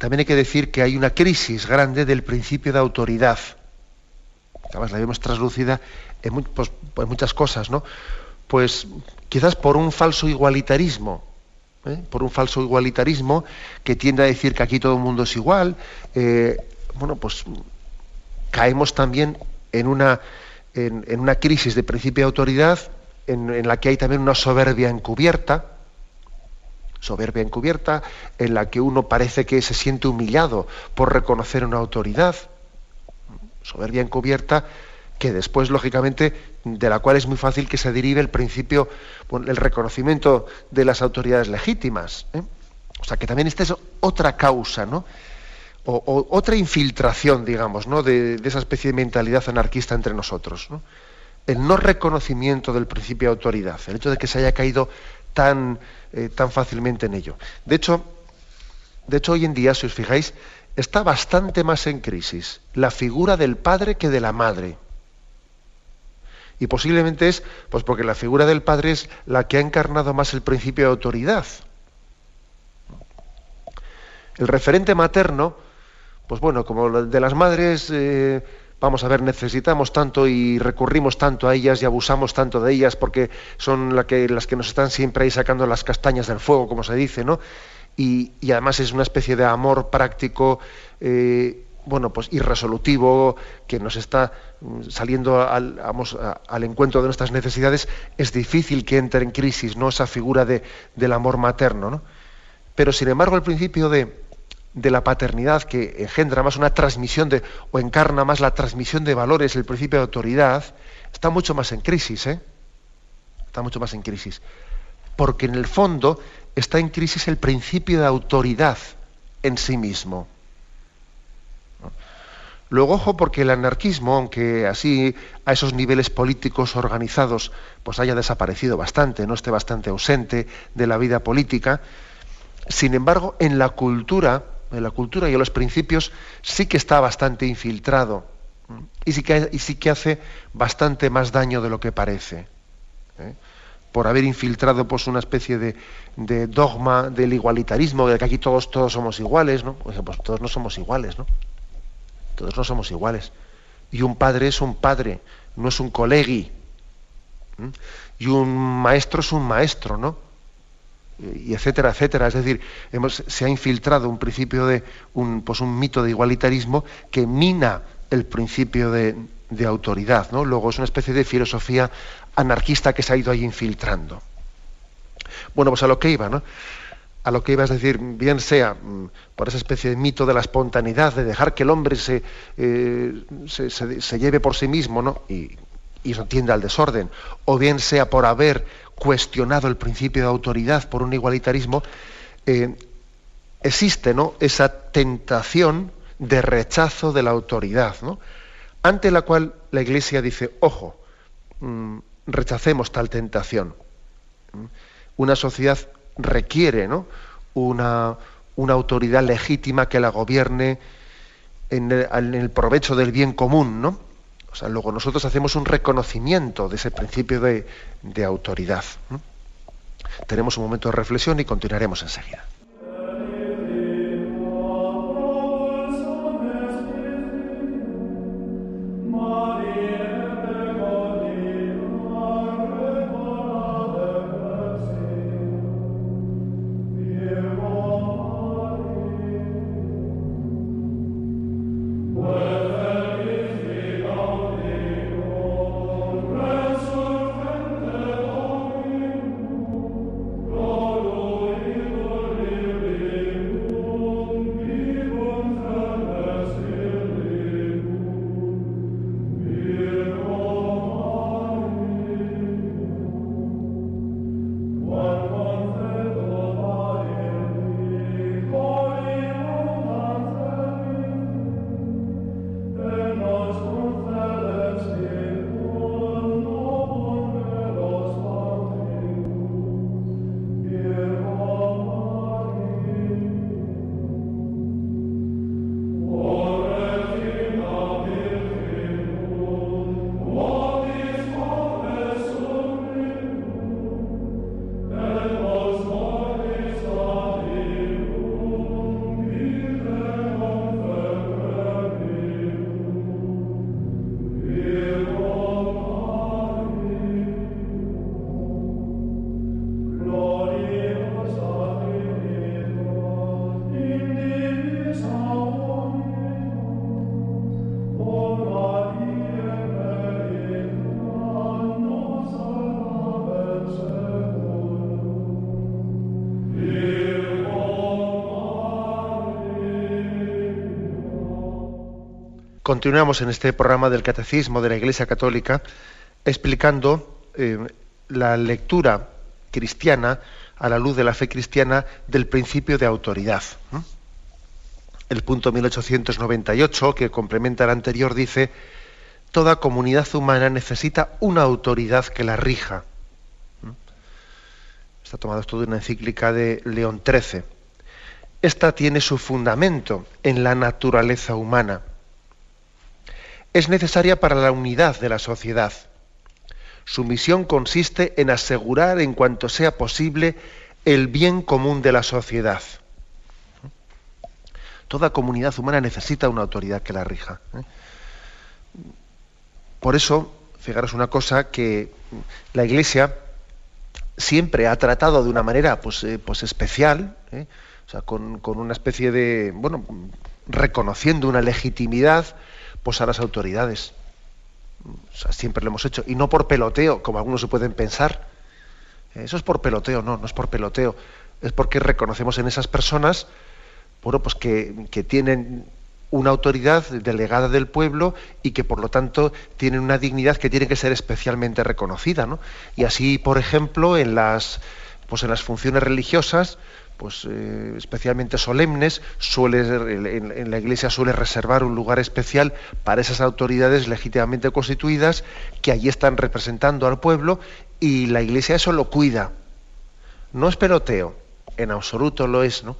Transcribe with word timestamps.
también 0.00 0.20
hay 0.20 0.24
que 0.24 0.34
decir 0.34 0.70
que 0.70 0.80
hay 0.80 0.96
una 0.96 1.10
crisis 1.10 1.66
grande 1.66 2.06
del 2.06 2.24
principio 2.24 2.72
de 2.72 2.78
autoridad. 2.78 3.38
Además, 4.70 4.92
la 4.92 4.98
vemos 4.98 5.20
traslucida 5.20 5.78
en, 6.22 6.42
pues, 6.42 6.70
muchas 7.06 7.34
cosas, 7.34 7.68
¿no? 7.68 7.84
Pues 8.46 8.86
quizás 9.28 9.56
por 9.56 9.76
un 9.76 9.92
falso 9.92 10.26
igualitarismo, 10.26 11.22
¿eh? 11.84 12.02
por 12.08 12.22
un 12.22 12.30
falso 12.30 12.62
igualitarismo 12.62 13.44
que 13.84 13.94
tiende 13.94 14.22
a 14.22 14.26
decir 14.26 14.54
que 14.54 14.62
aquí 14.62 14.80
todo 14.80 14.94
el 14.94 15.00
mundo 15.00 15.24
es 15.24 15.36
igual, 15.36 15.76
eh, 16.14 16.56
bueno, 16.94 17.16
pues 17.16 17.44
caemos 18.50 18.94
también 18.94 19.36
en 19.70 19.86
una, 19.86 20.20
en, 20.72 21.20
una 21.20 21.34
crisis 21.34 21.74
de 21.74 21.82
principio 21.82 22.22
de 22.22 22.26
autoridad 22.26 22.78
en, 23.26 23.68
la 23.68 23.78
que 23.78 23.90
hay 23.90 23.98
también 23.98 24.22
una 24.22 24.34
soberbia 24.34 24.88
encubierta, 24.88 25.66
soberbia 27.00 27.42
encubierta, 27.42 28.02
en 28.38 28.54
la 28.54 28.70
que 28.70 28.80
uno 28.80 29.08
parece 29.08 29.46
que 29.46 29.60
se 29.62 29.74
siente 29.74 30.08
humillado 30.08 30.66
por 30.94 31.12
reconocer 31.12 31.64
una 31.64 31.78
autoridad, 31.78 32.36
soberbia 33.62 34.02
encubierta 34.02 34.66
que 35.20 35.32
después, 35.32 35.68
lógicamente, 35.68 36.32
de 36.64 36.88
la 36.88 36.98
cual 37.00 37.16
es 37.16 37.26
muy 37.26 37.36
fácil 37.36 37.68
que 37.68 37.76
se 37.76 37.92
derive 37.92 38.22
el 38.22 38.30
principio, 38.30 38.88
el 39.30 39.56
reconocimiento 39.56 40.46
de 40.70 40.86
las 40.86 41.02
autoridades 41.02 41.48
legítimas. 41.48 42.26
¿eh? 42.32 42.42
O 42.98 43.04
sea, 43.04 43.18
que 43.18 43.26
también 43.26 43.46
esta 43.46 43.62
es 43.62 43.74
otra 44.00 44.36
causa, 44.36 44.86
¿no? 44.86 45.04
O, 45.84 46.26
otra 46.30 46.56
infiltración, 46.56 47.44
digamos, 47.44 47.86
¿no? 47.86 48.02
De, 48.02 48.40
esa 48.42 48.58
especie 48.58 48.92
de 48.92 48.96
mentalidad 48.96 49.44
anarquista 49.46 49.94
entre 49.94 50.14
nosotros. 50.14 50.68
El 51.46 51.66
no 51.66 51.76
reconocimiento 51.76 52.72
del 52.72 52.86
principio 52.86 53.28
de 53.28 53.34
autoridad, 53.34 53.78
el 53.88 53.96
hecho 53.96 54.10
de 54.10 54.16
que 54.16 54.26
se 54.26 54.38
haya 54.38 54.52
caído 54.52 54.88
tan, 55.34 55.78
eh, 56.12 56.28
tan 56.28 56.50
fácilmente 56.50 57.06
en 57.06 57.14
ello. 57.14 57.36
De 57.64 57.76
hecho, 57.76 58.04
de 59.06 59.16
hecho, 59.16 59.32
hoy 59.32 59.44
en 59.44 59.54
día, 59.54 59.74
si 59.74 59.86
os 59.86 59.94
fijáis, 59.94 60.34
está 60.76 61.02
bastante 61.02 61.64
más 61.64 61.86
en 61.86 62.00
crisis 62.00 62.60
la 62.74 62.90
figura 62.90 63.36
del 63.36 63.56
padre 63.56 63.96
que 63.96 64.08
de 64.08 64.20
la 64.20 64.32
madre. 64.32 64.76
Y 66.60 66.66
posiblemente 66.66 67.28
es 67.28 67.42
pues 67.70 67.84
porque 67.84 68.04
la 68.04 68.14
figura 68.14 68.46
del 68.46 68.62
padre 68.62 68.92
es 68.92 69.08
la 69.26 69.48
que 69.48 69.56
ha 69.56 69.60
encarnado 69.60 70.14
más 70.14 70.34
el 70.34 70.42
principio 70.42 70.84
de 70.84 70.90
autoridad. 70.90 71.46
El 74.36 74.46
referente 74.46 74.94
materno, 74.94 75.56
pues 76.26 76.40
bueno, 76.40 76.64
como 76.64 77.02
de 77.02 77.20
las 77.20 77.34
madres, 77.34 77.90
eh, 77.90 78.44
vamos 78.80 79.04
a 79.04 79.08
ver, 79.08 79.22
necesitamos 79.22 79.92
tanto 79.92 80.26
y 80.26 80.58
recurrimos 80.58 81.18
tanto 81.18 81.48
a 81.48 81.54
ellas 81.54 81.82
y 81.82 81.84
abusamos 81.84 82.34
tanto 82.34 82.60
de 82.60 82.72
ellas 82.72 82.96
porque 82.96 83.30
son 83.58 84.04
que, 84.06 84.28
las 84.28 84.46
que 84.46 84.56
nos 84.56 84.68
están 84.68 84.90
siempre 84.90 85.24
ahí 85.24 85.30
sacando 85.30 85.66
las 85.66 85.84
castañas 85.84 86.26
del 86.26 86.40
fuego, 86.40 86.66
como 86.66 86.82
se 86.82 86.94
dice, 86.94 87.24
¿no? 87.24 87.38
Y, 87.96 88.32
además 88.50 88.80
es 88.80 88.92
una 88.92 89.02
especie 89.02 89.36
de 89.36 89.44
amor 89.44 89.90
práctico. 89.90 90.58
Eh, 91.00 91.66
bueno, 91.86 92.12
pues 92.12 92.28
irresolutivo, 92.30 93.36
que 93.66 93.80
nos 93.80 93.96
está 93.96 94.32
mm, 94.60 94.82
saliendo 94.88 95.42
al, 95.42 95.80
al, 96.48 96.64
encuentro 96.64 97.00
de 97.00 97.08
nuestras 97.08 97.32
necesidades, 97.32 97.88
es 98.16 98.32
difícil 98.32 98.84
que 98.84 98.98
entre 98.98 99.22
en 99.22 99.30
crisis 99.30 99.76
¿no? 99.76 99.88
esa 99.88 100.06
figura 100.06 100.44
de, 100.44 100.62
del 100.94 101.12
amor 101.12 101.36
materno. 101.36 101.90
¿no? 101.90 102.02
Pero 102.74 102.92
sin 102.92 103.08
embargo, 103.08 103.36
el 103.36 103.42
principio 103.42 103.88
de, 103.88 104.14
de, 104.74 104.90
la 104.90 105.04
paternidad, 105.04 105.62
que 105.62 105.96
engendra 105.98 106.42
más 106.42 106.56
una 106.56 106.74
transmisión 106.74 107.28
de, 107.28 107.42
o 107.70 107.78
encarna 107.78 108.24
más 108.24 108.40
la 108.40 108.54
transmisión 108.54 109.04
de 109.04 109.14
valores, 109.14 109.56
el 109.56 109.64
principio 109.64 109.98
de 109.98 110.04
autoridad, 110.04 110.64
está 111.12 111.30
mucho 111.30 111.54
más 111.54 111.72
en 111.72 111.80
crisis. 111.80 112.26
¿eh? 112.26 112.40
Está 113.46 113.62
mucho 113.62 113.80
más 113.80 113.94
en 113.94 114.02
crisis. 114.02 114.42
Porque 115.16 115.46
en 115.46 115.54
el 115.54 115.66
fondo 115.66 116.20
está 116.54 116.78
en 116.78 116.88
crisis 116.88 117.28
el 117.28 117.36
principio 117.36 118.00
de 118.00 118.06
autoridad 118.06 118.78
en 119.42 119.58
sí 119.58 119.76
mismo. 119.76 120.28
Luego, 122.68 122.94
ojo, 122.94 123.16
porque 123.16 123.42
el 123.42 123.50
anarquismo, 123.50 124.14
aunque 124.14 124.68
así 124.68 125.16
a 125.44 125.52
esos 125.52 125.74
niveles 125.74 126.08
políticos 126.08 126.76
organizados, 126.76 127.50
pues 127.82 127.98
haya 127.98 128.14
desaparecido 128.14 128.76
bastante, 128.76 129.26
no 129.26 129.34
esté 129.34 129.50
bastante 129.50 129.90
ausente 129.90 130.46
de 130.76 130.86
la 130.86 130.96
vida 130.96 131.18
política, 131.18 131.80
sin 132.68 132.94
embargo, 132.94 133.34
en 133.40 133.58
la 133.58 133.70
cultura, 133.70 134.44
en 134.70 134.82
la 134.82 134.90
cultura 134.90 135.28
y 135.28 135.32
en 135.32 135.38
los 135.38 135.50
principios, 135.50 136.12
sí 136.42 136.66
que 136.66 136.76
está 136.76 137.00
bastante 137.00 137.46
infiltrado 137.46 138.24
y 139.04 139.12
sí 139.12 139.22
que, 139.22 139.48
y 139.52 139.58
sí 139.58 139.74
que 139.74 139.90
hace 139.90 140.18
bastante 140.52 141.10
más 141.10 141.32
daño 141.32 141.60
de 141.60 141.70
lo 141.70 141.80
que 141.80 141.92
parece. 141.92 142.46
¿eh? 143.18 143.34
por 143.92 144.06
haber 144.06 144.24
infiltrado 144.24 144.86
pues 144.86 145.06
una 145.06 145.18
especie 145.18 145.58
de, 145.58 146.46
dogma 146.46 147.10
del 147.10 147.32
igualitarismo, 147.32 148.08
de 148.08 148.18
que 148.18 148.24
aquí 148.24 148.38
todos, 148.38 148.70
todos 148.70 148.92
somos 148.92 149.18
iguales, 149.18 149.64
¿no? 149.64 149.74
Pues, 149.74 149.96
todos 150.22 150.40
no 150.40 150.48
somos 150.48 150.78
iguales, 150.78 151.18
¿no? 151.18 151.26
Todos 152.36 152.56
no 152.56 152.64
somos 152.64 152.90
iguales. 152.90 153.32
Y 153.90 154.02
un 154.02 154.14
padre 154.14 154.48
es 154.48 154.60
un 154.60 154.76
padre, 154.76 155.20
no 155.56 155.68
es 155.68 155.80
un 155.80 155.90
colegui. 155.90 156.52
Y 158.18 158.26
un 158.28 158.56
maestro 158.56 159.20
es 159.20 159.32
un 159.32 159.42
maestro, 159.42 159.98
¿no? 159.98 160.16
Y 161.34 161.54
etcétera, 161.54 161.90
etcétera. 161.90 162.28
Es 162.28 162.34
decir, 162.34 162.60
hemos, 162.92 163.22
se 163.26 163.44
ha 163.44 163.48
infiltrado 163.48 164.08
un 164.08 164.18
principio 164.18 164.66
de 164.66 164.82
un, 165.14 165.42
pues 165.42 165.60
un 165.60 165.78
mito 165.78 166.02
de 166.02 166.10
igualitarismo 166.10 166.84
que 167.10 167.26
mina 167.26 167.82
el 168.10 168.24
principio 168.24 168.90
de, 168.90 169.16
de 169.50 169.66
autoridad, 169.66 170.30
¿no? 170.32 170.44
Luego 170.44 170.70
es 170.70 170.78
una 170.78 170.84
especie 170.84 171.12
de 171.12 171.24
filosofía 171.24 171.90
anarquista 172.36 172.92
que 172.92 173.02
se 173.02 173.12
ha 173.12 173.16
ido 173.16 173.30
ahí 173.30 173.44
infiltrando. 173.44 174.22
Bueno, 175.54 175.70
pues 175.70 175.82
a 175.82 175.86
lo 175.86 175.98
que 175.98 176.10
iba, 176.10 176.28
¿no? 176.28 176.42
A 177.22 177.30
lo 177.30 177.42
que 177.42 177.52
iba 177.52 177.64
es 177.64 177.70
decir, 177.70 177.98
bien 177.98 178.40
sea 178.40 178.74
mm, 178.74 179.10
por 179.36 179.48
esa 179.48 179.58
especie 179.58 179.90
de 179.90 179.96
mito 179.96 180.24
de 180.24 180.34
la 180.34 180.40
espontaneidad, 180.40 181.14
de 181.14 181.24
dejar 181.24 181.54
que 181.54 181.64
el 181.64 181.70
hombre 181.70 181.96
se, 181.96 182.22
eh, 182.56 183.24
se, 183.46 184.18
lleve 184.18 184.40
por 184.40 184.56
sí 184.56 184.68
mismo, 184.68 185.02
¿no? 185.02 185.22
Y, 185.28 185.50
y 186.02 186.12
eso 186.12 186.24
tiende 186.24 186.52
al 186.52 186.62
desorden, 186.62 187.10
o 187.44 187.58
bien 187.58 187.78
sea 187.78 188.08
por 188.08 188.24
haber 188.24 188.64
cuestionado 189.00 189.66
el 189.66 189.76
principio 189.76 190.22
de 190.22 190.28
autoridad 190.28 190.88
por 190.88 191.02
un 191.02 191.14
igualitarismo, 191.14 191.82
eh, 192.44 192.76
existe 193.62 194.12
¿no? 194.12 194.34
esa 194.40 194.68
tentación 194.92 195.90
de 196.18 196.42
rechazo 196.42 197.12
de 197.12 197.22
la 197.22 197.30
autoridad, 197.30 197.96
¿no? 198.02 198.20
ante 198.82 199.10
la 199.10 199.22
cual 199.22 199.54
la 199.70 199.80
Iglesia 199.80 200.20
dice, 200.20 200.50
ojo, 200.60 201.00
mm, 201.60 201.98
rechacemos 202.26 202.92
tal 202.92 203.08
tentación. 203.08 203.74
Una 205.16 205.34
sociedad 205.34 205.78
requiere 206.18 206.86
¿no? 206.86 207.06
una, 207.54 208.18
autoridad 208.56 209.22
legítima 209.22 209.88
que 209.88 209.98
la 209.98 210.10
gobierne 210.10 210.78
en 211.70 211.90
el, 211.90 212.50
provecho 212.50 212.96
del 212.96 213.12
bien 213.12 213.32
común. 213.32 213.80
¿no? 213.80 213.98
O 214.52 214.56
sea, 214.56 214.68
luego 214.68 214.92
nosotros 214.92 215.24
hacemos 215.24 215.54
un 215.56 215.64
reconocimiento 215.64 216.68
de 216.68 216.76
ese 216.76 216.90
principio 216.90 217.40
de, 217.40 218.24
autoridad. 218.24 218.84
Tenemos 220.26 220.56
un 220.56 220.64
momento 220.64 220.88
de 220.88 220.96
reflexión 220.96 221.38
y 221.40 221.44
continuaremos 221.44 222.02
enseguida. 222.02 222.44
Continuamos 332.70 333.20
en 333.20 333.30
este 333.30 333.52
programa 333.52 333.90
del 333.90 334.04
Catecismo 334.04 334.62
de 334.62 334.68
la 334.68 334.76
Iglesia 334.76 335.04
Católica 335.04 335.60
explicando 336.24 337.20
eh, 337.34 337.58
la 338.06 338.36
lectura 338.36 339.08
cristiana 339.50 340.20
a 340.56 340.68
la 340.68 340.78
luz 340.78 340.94
de 340.94 341.02
la 341.02 341.12
fe 341.12 341.28
cristiana 341.28 341.84
del 342.06 342.28
principio 342.28 342.78
de 342.78 342.86
autoridad. 342.86 343.42
El 345.08 345.22
punto 345.22 345.50
1898, 345.50 346.94
que 346.94 347.10
complementa 347.10 347.64
el 347.64 347.70
anterior, 347.70 348.14
dice, 348.14 348.52
toda 349.32 349.56
comunidad 349.56 350.06
humana 350.14 350.48
necesita 350.48 351.16
una 351.18 351.42
autoridad 351.42 352.04
que 352.04 352.22
la 352.22 352.36
rija. 352.36 352.84
Está 355.04 355.18
tomado 355.18 355.40
esto 355.40 355.58
de 355.58 355.66
una 355.66 355.78
encíclica 355.78 356.32
de 356.32 356.62
León 356.64 357.02
XIII. 357.04 357.42
Esta 358.42 358.70
tiene 358.76 359.00
su 359.00 359.18
fundamento 359.18 360.06
en 360.22 360.44
la 360.44 360.54
naturaleza 360.54 361.34
humana 361.34 361.80
es 363.52 363.68
necesaria 363.68 364.20
para 364.20 364.36
la 364.36 364.52
unidad 364.52 365.00
de 365.00 365.08
la 365.08 365.18
sociedad. 365.18 365.72
Su 366.84 367.04
misión 367.04 367.44
consiste 367.44 368.20
en 368.20 368.30
asegurar 368.30 369.00
en 369.00 369.14
cuanto 369.14 369.48
sea 369.48 369.76
posible 369.76 370.36
el 370.84 371.08
bien 371.08 371.42
común 371.42 371.82
de 371.82 371.92
la 371.92 372.02
sociedad. 372.02 372.62
Toda 374.88 375.10
comunidad 375.10 375.56
humana 375.58 375.80
necesita 375.80 376.28
una 376.28 376.42
autoridad 376.42 376.82
que 376.82 376.92
la 376.92 377.04
rija. 377.04 377.40
¿eh? 377.54 377.62
Por 379.78 379.94
eso, 379.94 380.32
fijaros 380.58 380.92
una 380.92 381.08
cosa, 381.08 381.50
que 381.50 381.92
la 382.54 382.64
Iglesia 382.64 383.14
siempre 384.16 384.66
ha 384.66 384.76
tratado 384.76 385.22
de 385.22 385.30
una 385.30 385.42
manera 385.42 385.80
pues, 385.80 386.02
eh, 386.04 386.18
pues 386.18 386.42
especial, 386.42 387.16
¿eh? 387.32 387.46
o 387.86 387.90
sea, 387.90 388.02
con, 388.02 388.38
con, 388.40 388.58
una 388.58 388.72
especie 388.72 389.12
de, 389.12 389.52
bueno, 389.54 389.84
reconociendo 390.48 391.28
una 391.28 391.40
legitimidad 391.40 392.26
pues 392.82 393.00
a 393.00 393.06
las 393.06 393.20
autoridades. 393.20 393.92
siempre 395.30 395.62
lo 395.64 395.70
hemos 395.70 395.84
hecho. 395.84 396.04
Y 396.06 396.14
no 396.14 396.28
por 396.28 396.46
peloteo, 396.46 397.02
como 397.02 397.18
algunos 397.18 397.40
se 397.40 397.48
pueden 397.48 397.72
pensar. 397.72 398.26
Eso 399.14 399.36
es 399.36 399.42
por 399.42 399.60
peloteo, 399.60 400.02
no, 400.02 400.16
no 400.16 400.26
es 400.26 400.32
por 400.32 400.48
peloteo. 400.48 400.94
Es 401.42 401.52
porque 401.52 401.80
reconocemos 401.80 402.38
en 402.38 402.46
esas 402.46 402.68
personas, 402.68 403.26
bueno, 404.02 404.20
pues 404.22 404.34
que, 404.34 404.86
tienen 405.08 405.64
una 406.10 406.30
autoridad 406.30 406.88
delegada 406.88 407.48
del 407.48 407.68
pueblo 407.68 408.14
y 408.42 408.50
que 408.50 408.64
por 408.64 408.80
lo 408.80 408.88
tanto 408.88 409.32
tienen 409.56 409.80
una 409.80 409.96
dignidad 409.96 410.36
que 410.36 410.50
tiene 410.50 410.66
que 410.66 410.76
ser 410.76 410.92
especialmente 410.92 411.64
reconocida. 411.64 412.26
¿no? 412.26 412.40
Y 412.76 412.84
así, 412.84 413.18
por 413.18 413.38
ejemplo, 413.38 413.96
en 413.96 414.14
las, 414.14 414.60
pues 415.08 415.22
en 415.22 415.30
las 415.30 415.42
funciones 415.42 415.82
religiosas, 415.82 416.58
pues 417.00 417.26
eh, 417.26 417.72
especialmente 417.78 418.36
solemnes, 418.36 419.00
suele, 419.16 419.60
en, 419.60 420.50
la 420.50 420.58
Iglesia 420.58 420.90
suele 420.90 421.12
reservar 421.12 421.64
un 421.64 421.74
lugar 421.74 421.98
especial 421.98 422.52
para 422.84 423.00
esas 423.00 423.22
autoridades 423.22 423.88
legítimamente 423.88 424.50
constituidas 424.50 425.24
que 425.62 425.72
allí 425.72 425.88
están 425.88 426.18
representando 426.18 426.86
al 426.86 427.00
pueblo 427.00 427.40
y 427.80 428.04
la 428.08 428.20
Iglesia 428.20 428.56
eso 428.56 428.72
lo 428.72 428.90
cuida. 428.90 429.32
No 430.34 430.46
es 430.46 430.56
peloteo, 430.56 431.16
en 431.56 431.70
absoluto 431.70 432.26
lo 432.26 432.42
es, 432.42 432.64
¿no? 432.64 432.76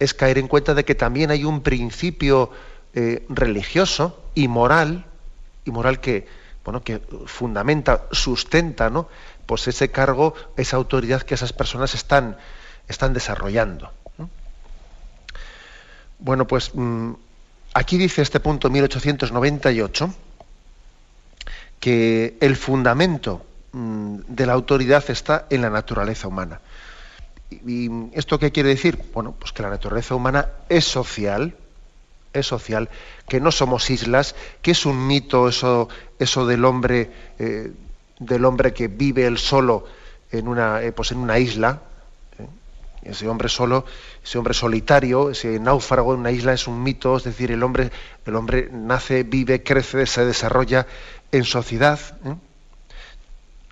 Es 0.00 0.12
caer 0.12 0.38
en 0.38 0.48
cuenta 0.48 0.74
de 0.74 0.84
que 0.84 0.96
también 0.96 1.30
hay 1.30 1.44
un 1.44 1.62
principio 1.62 2.50
eh, 2.94 3.24
religioso 3.28 4.24
y 4.34 4.48
moral, 4.48 5.04
y 5.64 5.70
moral 5.70 6.00
que, 6.00 6.26
bueno, 6.64 6.82
que 6.82 7.00
fundamenta, 7.26 8.06
sustenta, 8.10 8.90
¿no? 8.90 9.08
Pues 9.46 9.68
ese 9.68 9.92
cargo, 9.92 10.34
esa 10.56 10.78
autoridad 10.78 11.22
que 11.22 11.34
esas 11.34 11.52
personas 11.52 11.94
están, 11.94 12.36
están 12.92 13.12
desarrollando. 13.12 13.90
Bueno, 16.18 16.46
pues 16.46 16.70
mm, 16.72 17.14
aquí 17.74 17.98
dice 17.98 18.22
este 18.22 18.38
punto 18.38 18.70
1898 18.70 20.14
que 21.80 22.36
el 22.40 22.54
fundamento 22.54 23.44
mm, 23.72 24.18
de 24.28 24.46
la 24.46 24.52
autoridad 24.52 25.02
está 25.08 25.46
en 25.50 25.62
la 25.62 25.70
naturaleza 25.70 26.28
humana. 26.28 26.60
¿Y 27.50 27.90
esto 28.12 28.38
qué 28.38 28.52
quiere 28.52 28.68
decir? 28.68 29.02
Bueno, 29.12 29.34
pues 29.36 29.52
que 29.52 29.62
la 29.62 29.70
naturaleza 29.70 30.14
humana 30.14 30.48
es 30.68 30.84
social, 30.84 31.56
es 32.32 32.46
social, 32.46 32.88
que 33.28 33.40
no 33.40 33.50
somos 33.50 33.90
islas, 33.90 34.36
que 34.62 34.70
es 34.70 34.86
un 34.86 35.06
mito 35.06 35.48
eso, 35.48 35.88
eso 36.20 36.46
del 36.46 36.64
hombre, 36.64 37.10
eh, 37.38 37.72
del 38.20 38.44
hombre 38.44 38.72
que 38.72 38.88
vive 38.88 39.26
él 39.26 39.38
solo 39.38 39.84
en 40.30 40.48
una, 40.48 40.82
eh, 40.82 40.92
pues 40.92 41.12
en 41.12 41.18
una 41.18 41.38
isla. 41.38 41.82
¿Eh? 43.02 43.10
Ese 43.10 43.28
hombre 43.28 43.48
solo, 43.48 43.84
ese 44.24 44.38
hombre 44.38 44.54
solitario, 44.54 45.30
ese 45.30 45.58
náufrago 45.58 46.14
en 46.14 46.20
una 46.20 46.30
isla 46.30 46.52
es 46.52 46.66
un 46.66 46.82
mito, 46.82 47.16
es 47.16 47.24
decir, 47.24 47.50
el 47.50 47.62
hombre, 47.62 47.90
el 48.26 48.36
hombre 48.36 48.68
nace, 48.72 49.22
vive, 49.22 49.62
crece, 49.62 50.06
se 50.06 50.24
desarrolla 50.24 50.86
en 51.30 51.44
sociedad. 51.44 51.98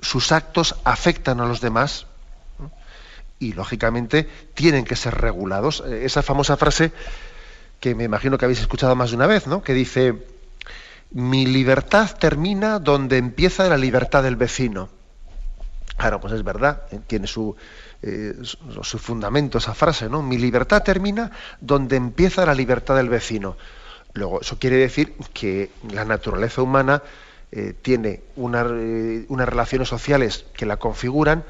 Sus 0.01 0.33
actos 0.33 0.77
afectan 0.85 1.41
a 1.41 1.47
los 1.47 1.61
demás 1.61 2.07
y 3.39 3.53
lógicamente 3.55 4.29
tienen 4.55 4.85
que 4.85 4.97
ser 4.97 5.15
regulados. 5.15 5.83
Esa 5.87 6.23
famosa 6.23 6.57
frase 6.57 6.93
que 7.81 7.95
me 7.95 8.05
imagino 8.05 8.39
que 8.39 8.45
habéis 8.45 8.61
escuchado 8.61 8.95
más 8.95 9.11
de 9.11 9.17
una 9.17 9.27
vez, 9.27 9.47
¿no? 9.47 9.63
Que 9.63 9.73
dice, 9.73 10.15
mi 11.13 11.47
libertad 11.47 12.11
termina 12.19 12.79
donde 12.79 13.17
empieza 13.17 13.69
la 13.69 13.79
libertad 13.79 14.23
del 14.23 14.37
vecino. 14.37 14.91
Claro, 15.97 16.21
pues 16.21 16.35
es 16.35 16.45
verdad, 16.45 16.83
¿eh? 16.93 17.01
tiene 17.07 17.27
su, 17.27 17.57
eh, 18.03 18.35
su, 18.43 18.99
fundamento 18.99 19.59
esa 19.59 19.75
frase, 19.75 20.09
¿no? 20.09 20.23
Mi 20.23 20.39
libertad 20.39 20.83
termina 20.83 21.31
donde 21.61 21.97
empieza 21.97 22.47
la 22.47 22.55
libertad 22.55 22.97
del 22.97 23.09
vecino. 23.09 23.57
Luego, 24.15 24.41
eso 24.41 24.59
quiere 24.59 24.77
decir 24.77 25.15
que 25.33 25.71
la 25.93 26.05
naturaleza 26.05 26.63
humana 26.63 27.03
eh, 27.53 27.75
tiene 27.81 28.23
unas 28.37 28.67
relaciones 29.49 29.89
sociales 29.89 30.47
que 30.55 30.67
la 30.67 30.79
configuran 30.79 31.45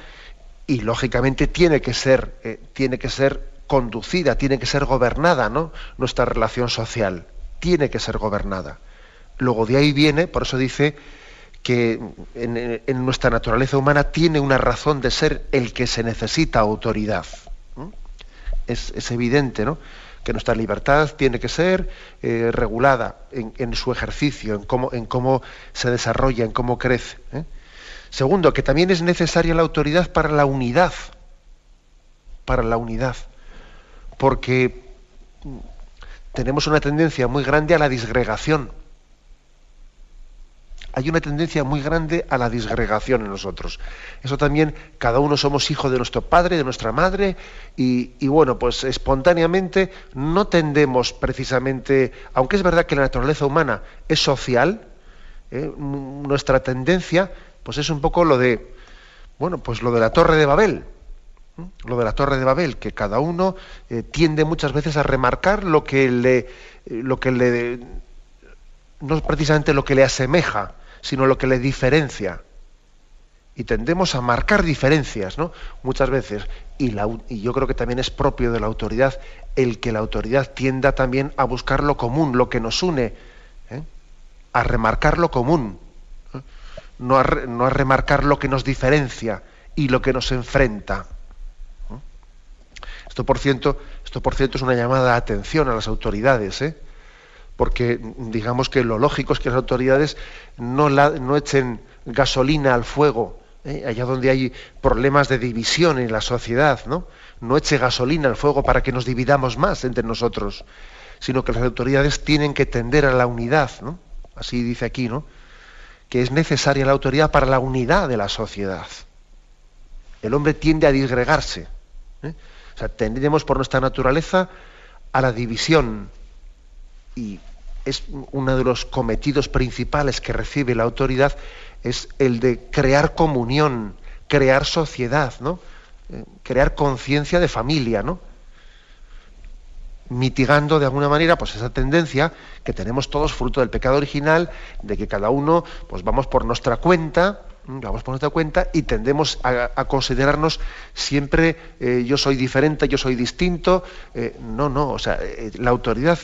y 0.67 0.81
lógicamente 0.81 1.47
tiene 1.47 1.81
que 1.81 1.95
ser, 1.95 2.35
tiene 2.73 2.99
que 2.99 3.09
ser 3.09 3.49
conducida, 3.67 4.37
tiene 4.37 4.59
que 4.59 4.67
ser 4.67 4.85
gobernada, 4.85 5.49
¿no? 5.49 5.73
Nuestra 5.99 6.25
relación 6.25 6.69
social 6.69 7.27
tiene 7.61 7.91
que 7.91 7.99
ser 7.99 8.19
gobernada. 8.19 8.79
Luego 9.39 9.67
de 9.67 9.77
ahí 9.77 9.93
viene, 9.93 10.27
por 10.27 10.43
eso 10.43 10.59
dice 10.59 10.97
que 11.63 12.01
en, 12.35 13.05
nuestra 13.05 13.31
naturaleza 13.31 13.77
humana 13.77 14.05
tiene 14.05 14.41
una 14.41 14.59
razón 14.59 15.01
de 15.01 15.11
ser 15.11 15.47
el 15.53 15.73
que 15.73 15.87
se 15.87 16.03
necesita 16.03 16.61
autoridad. 16.61 17.27
Es, 18.67 19.11
evidente, 19.11 19.65
¿no? 19.65 19.79
Que 20.23 20.33
nuestra 20.33 20.55
libertad 20.55 21.11
tiene 21.17 21.41
que 21.41 21.49
ser 21.49 21.91
eh, 22.23 22.51
regulada 22.53 23.17
en, 23.33 23.75
su 23.75 23.91
ejercicio, 23.91 24.55
en 24.55 24.65
cómo, 24.65 24.91
en 24.93 25.07
cómo 25.07 25.43
se 25.73 25.91
desarrolla, 25.91 26.45
en 26.45 26.53
cómo 26.53 26.79
crece. 26.79 27.19
¿eh? 27.33 27.45
Segundo, 28.11 28.53
que 28.53 28.63
también 28.63 28.91
es 28.91 29.03
necesaria 29.03 29.55
la 29.55 29.63
autoridad 29.63 30.13
para 30.13 30.31
la 30.31 30.45
unidad. 30.45 30.93
Para 32.45 32.63
la 32.63 32.77
unidad 32.77 33.17
porque 34.21 34.83
tenemos 36.35 36.67
una 36.67 36.79
tendencia 36.79 37.27
muy 37.27 37.43
grande 37.43 37.75
a 37.75 37.79
la 37.79 37.89
disgregación. 37.89 38.71
Hay 40.93 41.09
una 41.09 41.21
tendencia 41.21 41.65
muy 41.65 41.81
grande 41.81 42.27
a 42.29 42.39
la 42.39 42.51
disgregación 42.51 43.23
en 43.23 43.31
nosotros. 43.31 43.81
Eso 44.23 44.37
también, 44.37 44.75
cada 44.99 45.21
uno 45.21 45.37
somos 45.37 45.71
hijos 45.71 45.91
de 45.91 45.97
nuestro 45.99 46.23
padre, 46.23 46.57
de 46.57 46.65
nuestra 46.65 46.93
madre, 46.93 47.37
y, 47.77 48.29
bueno, 48.29 48.59
pues 48.59 48.85
espontáneamente 48.85 49.91
no 50.15 50.47
tendemos 50.47 51.13
precisamente, 51.13 52.13
aunque 52.35 52.57
es 52.57 52.63
verdad 52.63 52.87
que 52.87 52.97
la 52.97 53.03
naturaleza 53.03 53.47
humana 53.47 53.83
es 54.09 54.21
social, 54.21 54.87
¿eh? 55.51 55.71
nuestra 55.77 56.63
tendencia, 56.63 57.33
pues 57.63 57.79
es 57.79 57.89
un 57.91 58.01
poco 58.01 58.25
lo 58.25 58.39
de, 58.39 58.75
bueno, 59.39 59.59
pues 59.59 59.83
lo 59.83 59.93
de 59.93 60.01
la 60.01 60.11
Torre 60.11 60.37
de 60.37 60.47
Babel 60.47 60.85
lo 61.85 61.99
de 61.99 62.05
la 62.05 62.13
Torre 62.13 62.39
de 62.39 62.45
Babel, 62.45 62.77
que 62.77 62.93
cada 62.93 63.19
uno 63.19 63.57
eh, 63.89 64.03
tiende 64.03 64.45
muchas 64.45 64.73
veces 64.73 64.97
a 64.97 65.03
remarcar 65.03 65.65
lo 65.65 65.85
que 65.85 66.11
le, 66.11 66.39
eh, 66.39 66.49
lo 66.87 67.21
que 67.21 67.31
le, 67.31 67.81
no 69.01 69.17
es 69.17 69.23
precisamente 69.23 69.75
lo 69.75 69.85
que 69.85 69.95
le 69.95 70.05
asemeja, 70.05 70.73
sino 71.01 71.27
lo 71.27 71.39
que 71.39 71.47
le 71.47 71.59
diferencia. 71.59 72.43
Y 73.55 73.65
tendemos 73.65 74.15
a 74.15 74.21
marcar 74.21 74.63
diferencias, 74.63 75.37
¿no? 75.37 75.53
Muchas 75.83 76.09
veces. 76.09 76.47
Y, 76.79 76.95
yo 77.41 77.53
creo 77.53 77.67
que 77.67 77.75
también 77.75 77.99
es 77.99 78.11
propio 78.11 78.53
de 78.53 78.61
la 78.61 78.67
autoridad 78.67 79.21
el 79.57 79.81
que 79.81 79.93
la 79.93 79.99
autoridad 79.99 80.53
tienda 80.53 80.93
también 80.93 81.33
a 81.37 81.45
buscar 81.45 81.83
lo 81.83 81.97
común, 81.97 82.39
lo 82.39 82.49
que 82.49 82.61
nos 82.61 82.83
une, 82.83 83.13
¿eh? 83.71 83.83
a 84.53 84.63
remarcar 84.63 85.19
lo 85.19 85.31
común, 85.31 85.79
no 86.99 87.19
a, 87.19 87.25
no 87.25 87.67
a 87.67 87.71
remarcar 87.71 88.25
lo 88.25 88.39
que 88.39 88.49
nos 88.49 88.65
diferencia 88.65 89.43
y 89.75 89.89
lo 89.89 90.01
que 90.01 90.13
nos 90.13 90.33
enfrenta. 90.33 91.07
Esto 93.09 93.25
por, 93.25 93.39
ciento, 93.39 93.77
esto, 94.05 94.23
por 94.23 94.37
cierto, 94.37 94.57
es 94.57 94.63
una 94.63 94.75
llamada 94.75 95.11
de 95.11 95.17
atención 95.17 95.69
a 95.69 95.75
las 95.75 95.89
autoridades, 95.89 96.63
¿eh? 96.63 96.77
Porque 97.61 98.01
digamos 98.17 98.71
que 98.71 98.83
lo 98.83 98.99
lógico 98.99 99.35
es 99.35 99.39
que 99.39 99.51
las 99.51 99.57
autoridades 99.57 100.17
no, 100.57 100.89
no 100.89 101.37
echen 101.37 101.83
gasolina 102.07 102.73
al 102.73 102.85
fuego, 102.85 103.39
¿eh? 103.67 103.85
allá 103.87 104.07
donde 104.07 104.31
hay 104.31 104.51
problemas 104.81 105.29
de 105.29 105.39
división 105.39 105.99
en 105.99 106.11
la 106.11 106.23
sociedad, 106.23 106.81
¿no? 106.87 107.07
No 107.43 107.59
eche 107.59 107.77
gasolina 107.77 108.31
al 108.31 108.37
fuego 108.37 108.63
para 108.63 108.83
que 108.83 108.93
nos 108.93 109.05
dividamos 109.05 109.59
más 109.59 109.85
entre 109.85 110.03
nosotros, 110.03 110.65
sino 111.19 111.45
que 111.45 111.53
las 111.53 111.63
autoridades 111.63 112.25
tienen 112.25 112.55
que 112.55 112.65
tender 112.65 113.05
a 113.05 113.13
la 113.13 113.27
unidad, 113.27 113.71
¿no? 113.83 113.99
Así 114.35 114.63
dice 114.63 114.87
aquí, 114.87 115.11
¿no? 115.11 115.27
Que 116.09 116.23
es 116.23 116.31
necesaria 116.31 116.87
la 116.87 116.93
autoridad 116.93 117.31
para 117.31 117.45
la 117.45 117.59
unidad 117.59 118.09
de 118.09 118.17
la 118.17 118.31
sociedad. 118.31 118.87
El 120.23 120.33
hombre 120.33 120.55
tiende 120.55 120.87
a 120.87 120.93
disgregarse. 120.93 121.69
¿eh? 122.23 122.33
sea, 122.75 122.89
tendremos 122.89 123.45
por 123.45 123.59
nuestra 123.59 123.81
naturaleza 123.81 124.49
a 125.13 125.21
la 125.21 125.31
división 125.31 126.09
y 127.15 127.39
es 127.85 128.05
uno 128.33 128.57
de 128.57 128.65
los 128.65 128.85
cometidos 128.85 129.49
principales 129.49 130.21
que 130.21 130.33
recibe 130.33 130.75
la 130.75 130.85
autoridad 130.85 131.37
es 131.83 132.09
el 132.19 132.41
de 132.41 132.69
crear 132.71 133.15
comunión, 133.15 133.95
crear 134.29 134.65
sociedad, 134.65 135.35
¿no? 135.41 135.59
Eh, 136.11 136.25
crear 136.43 136.75
conciencia 136.75 137.41
de 137.41 137.49
familia, 137.49 138.03
¿no? 138.03 138.19
mitigando 140.11 140.81
de 140.81 140.87
alguna 140.87 141.09
manera 141.09 141.39
pues 141.39 141.55
esa 141.55 141.71
tendencia 141.71 142.33
que 142.65 142.73
tenemos 142.73 143.11
todos 143.11 143.33
fruto 143.33 143.61
del 143.61 143.71
pecado 143.71 143.97
original 143.97 144.51
de 144.83 144.97
que 144.97 145.07
cada 145.07 145.31
uno 145.31 145.63
pues 145.89 146.03
vamos 146.03 146.27
por 146.27 146.45
nuestra 146.45 146.79
cuenta 146.79 147.43
vamos 147.67 148.03
por 148.03 148.13
nuestra 148.13 148.31
cuenta 148.31 148.69
y 148.73 148.83
tendemos 148.83 149.39
a, 149.43 149.85
considerarnos 149.87 150.61
siempre 150.95 151.57
eh, 151.79 152.05
yo 152.07 152.17
soy 152.17 152.37
diferente, 152.37 152.89
yo 152.89 152.99
soy 152.99 153.15
distinto. 153.15 153.85
Eh, 154.15 154.37
no, 154.41 154.69
no, 154.69 154.91
o 154.91 154.99
sea, 154.99 155.19
la 155.59 155.71
autoridad 155.71 156.19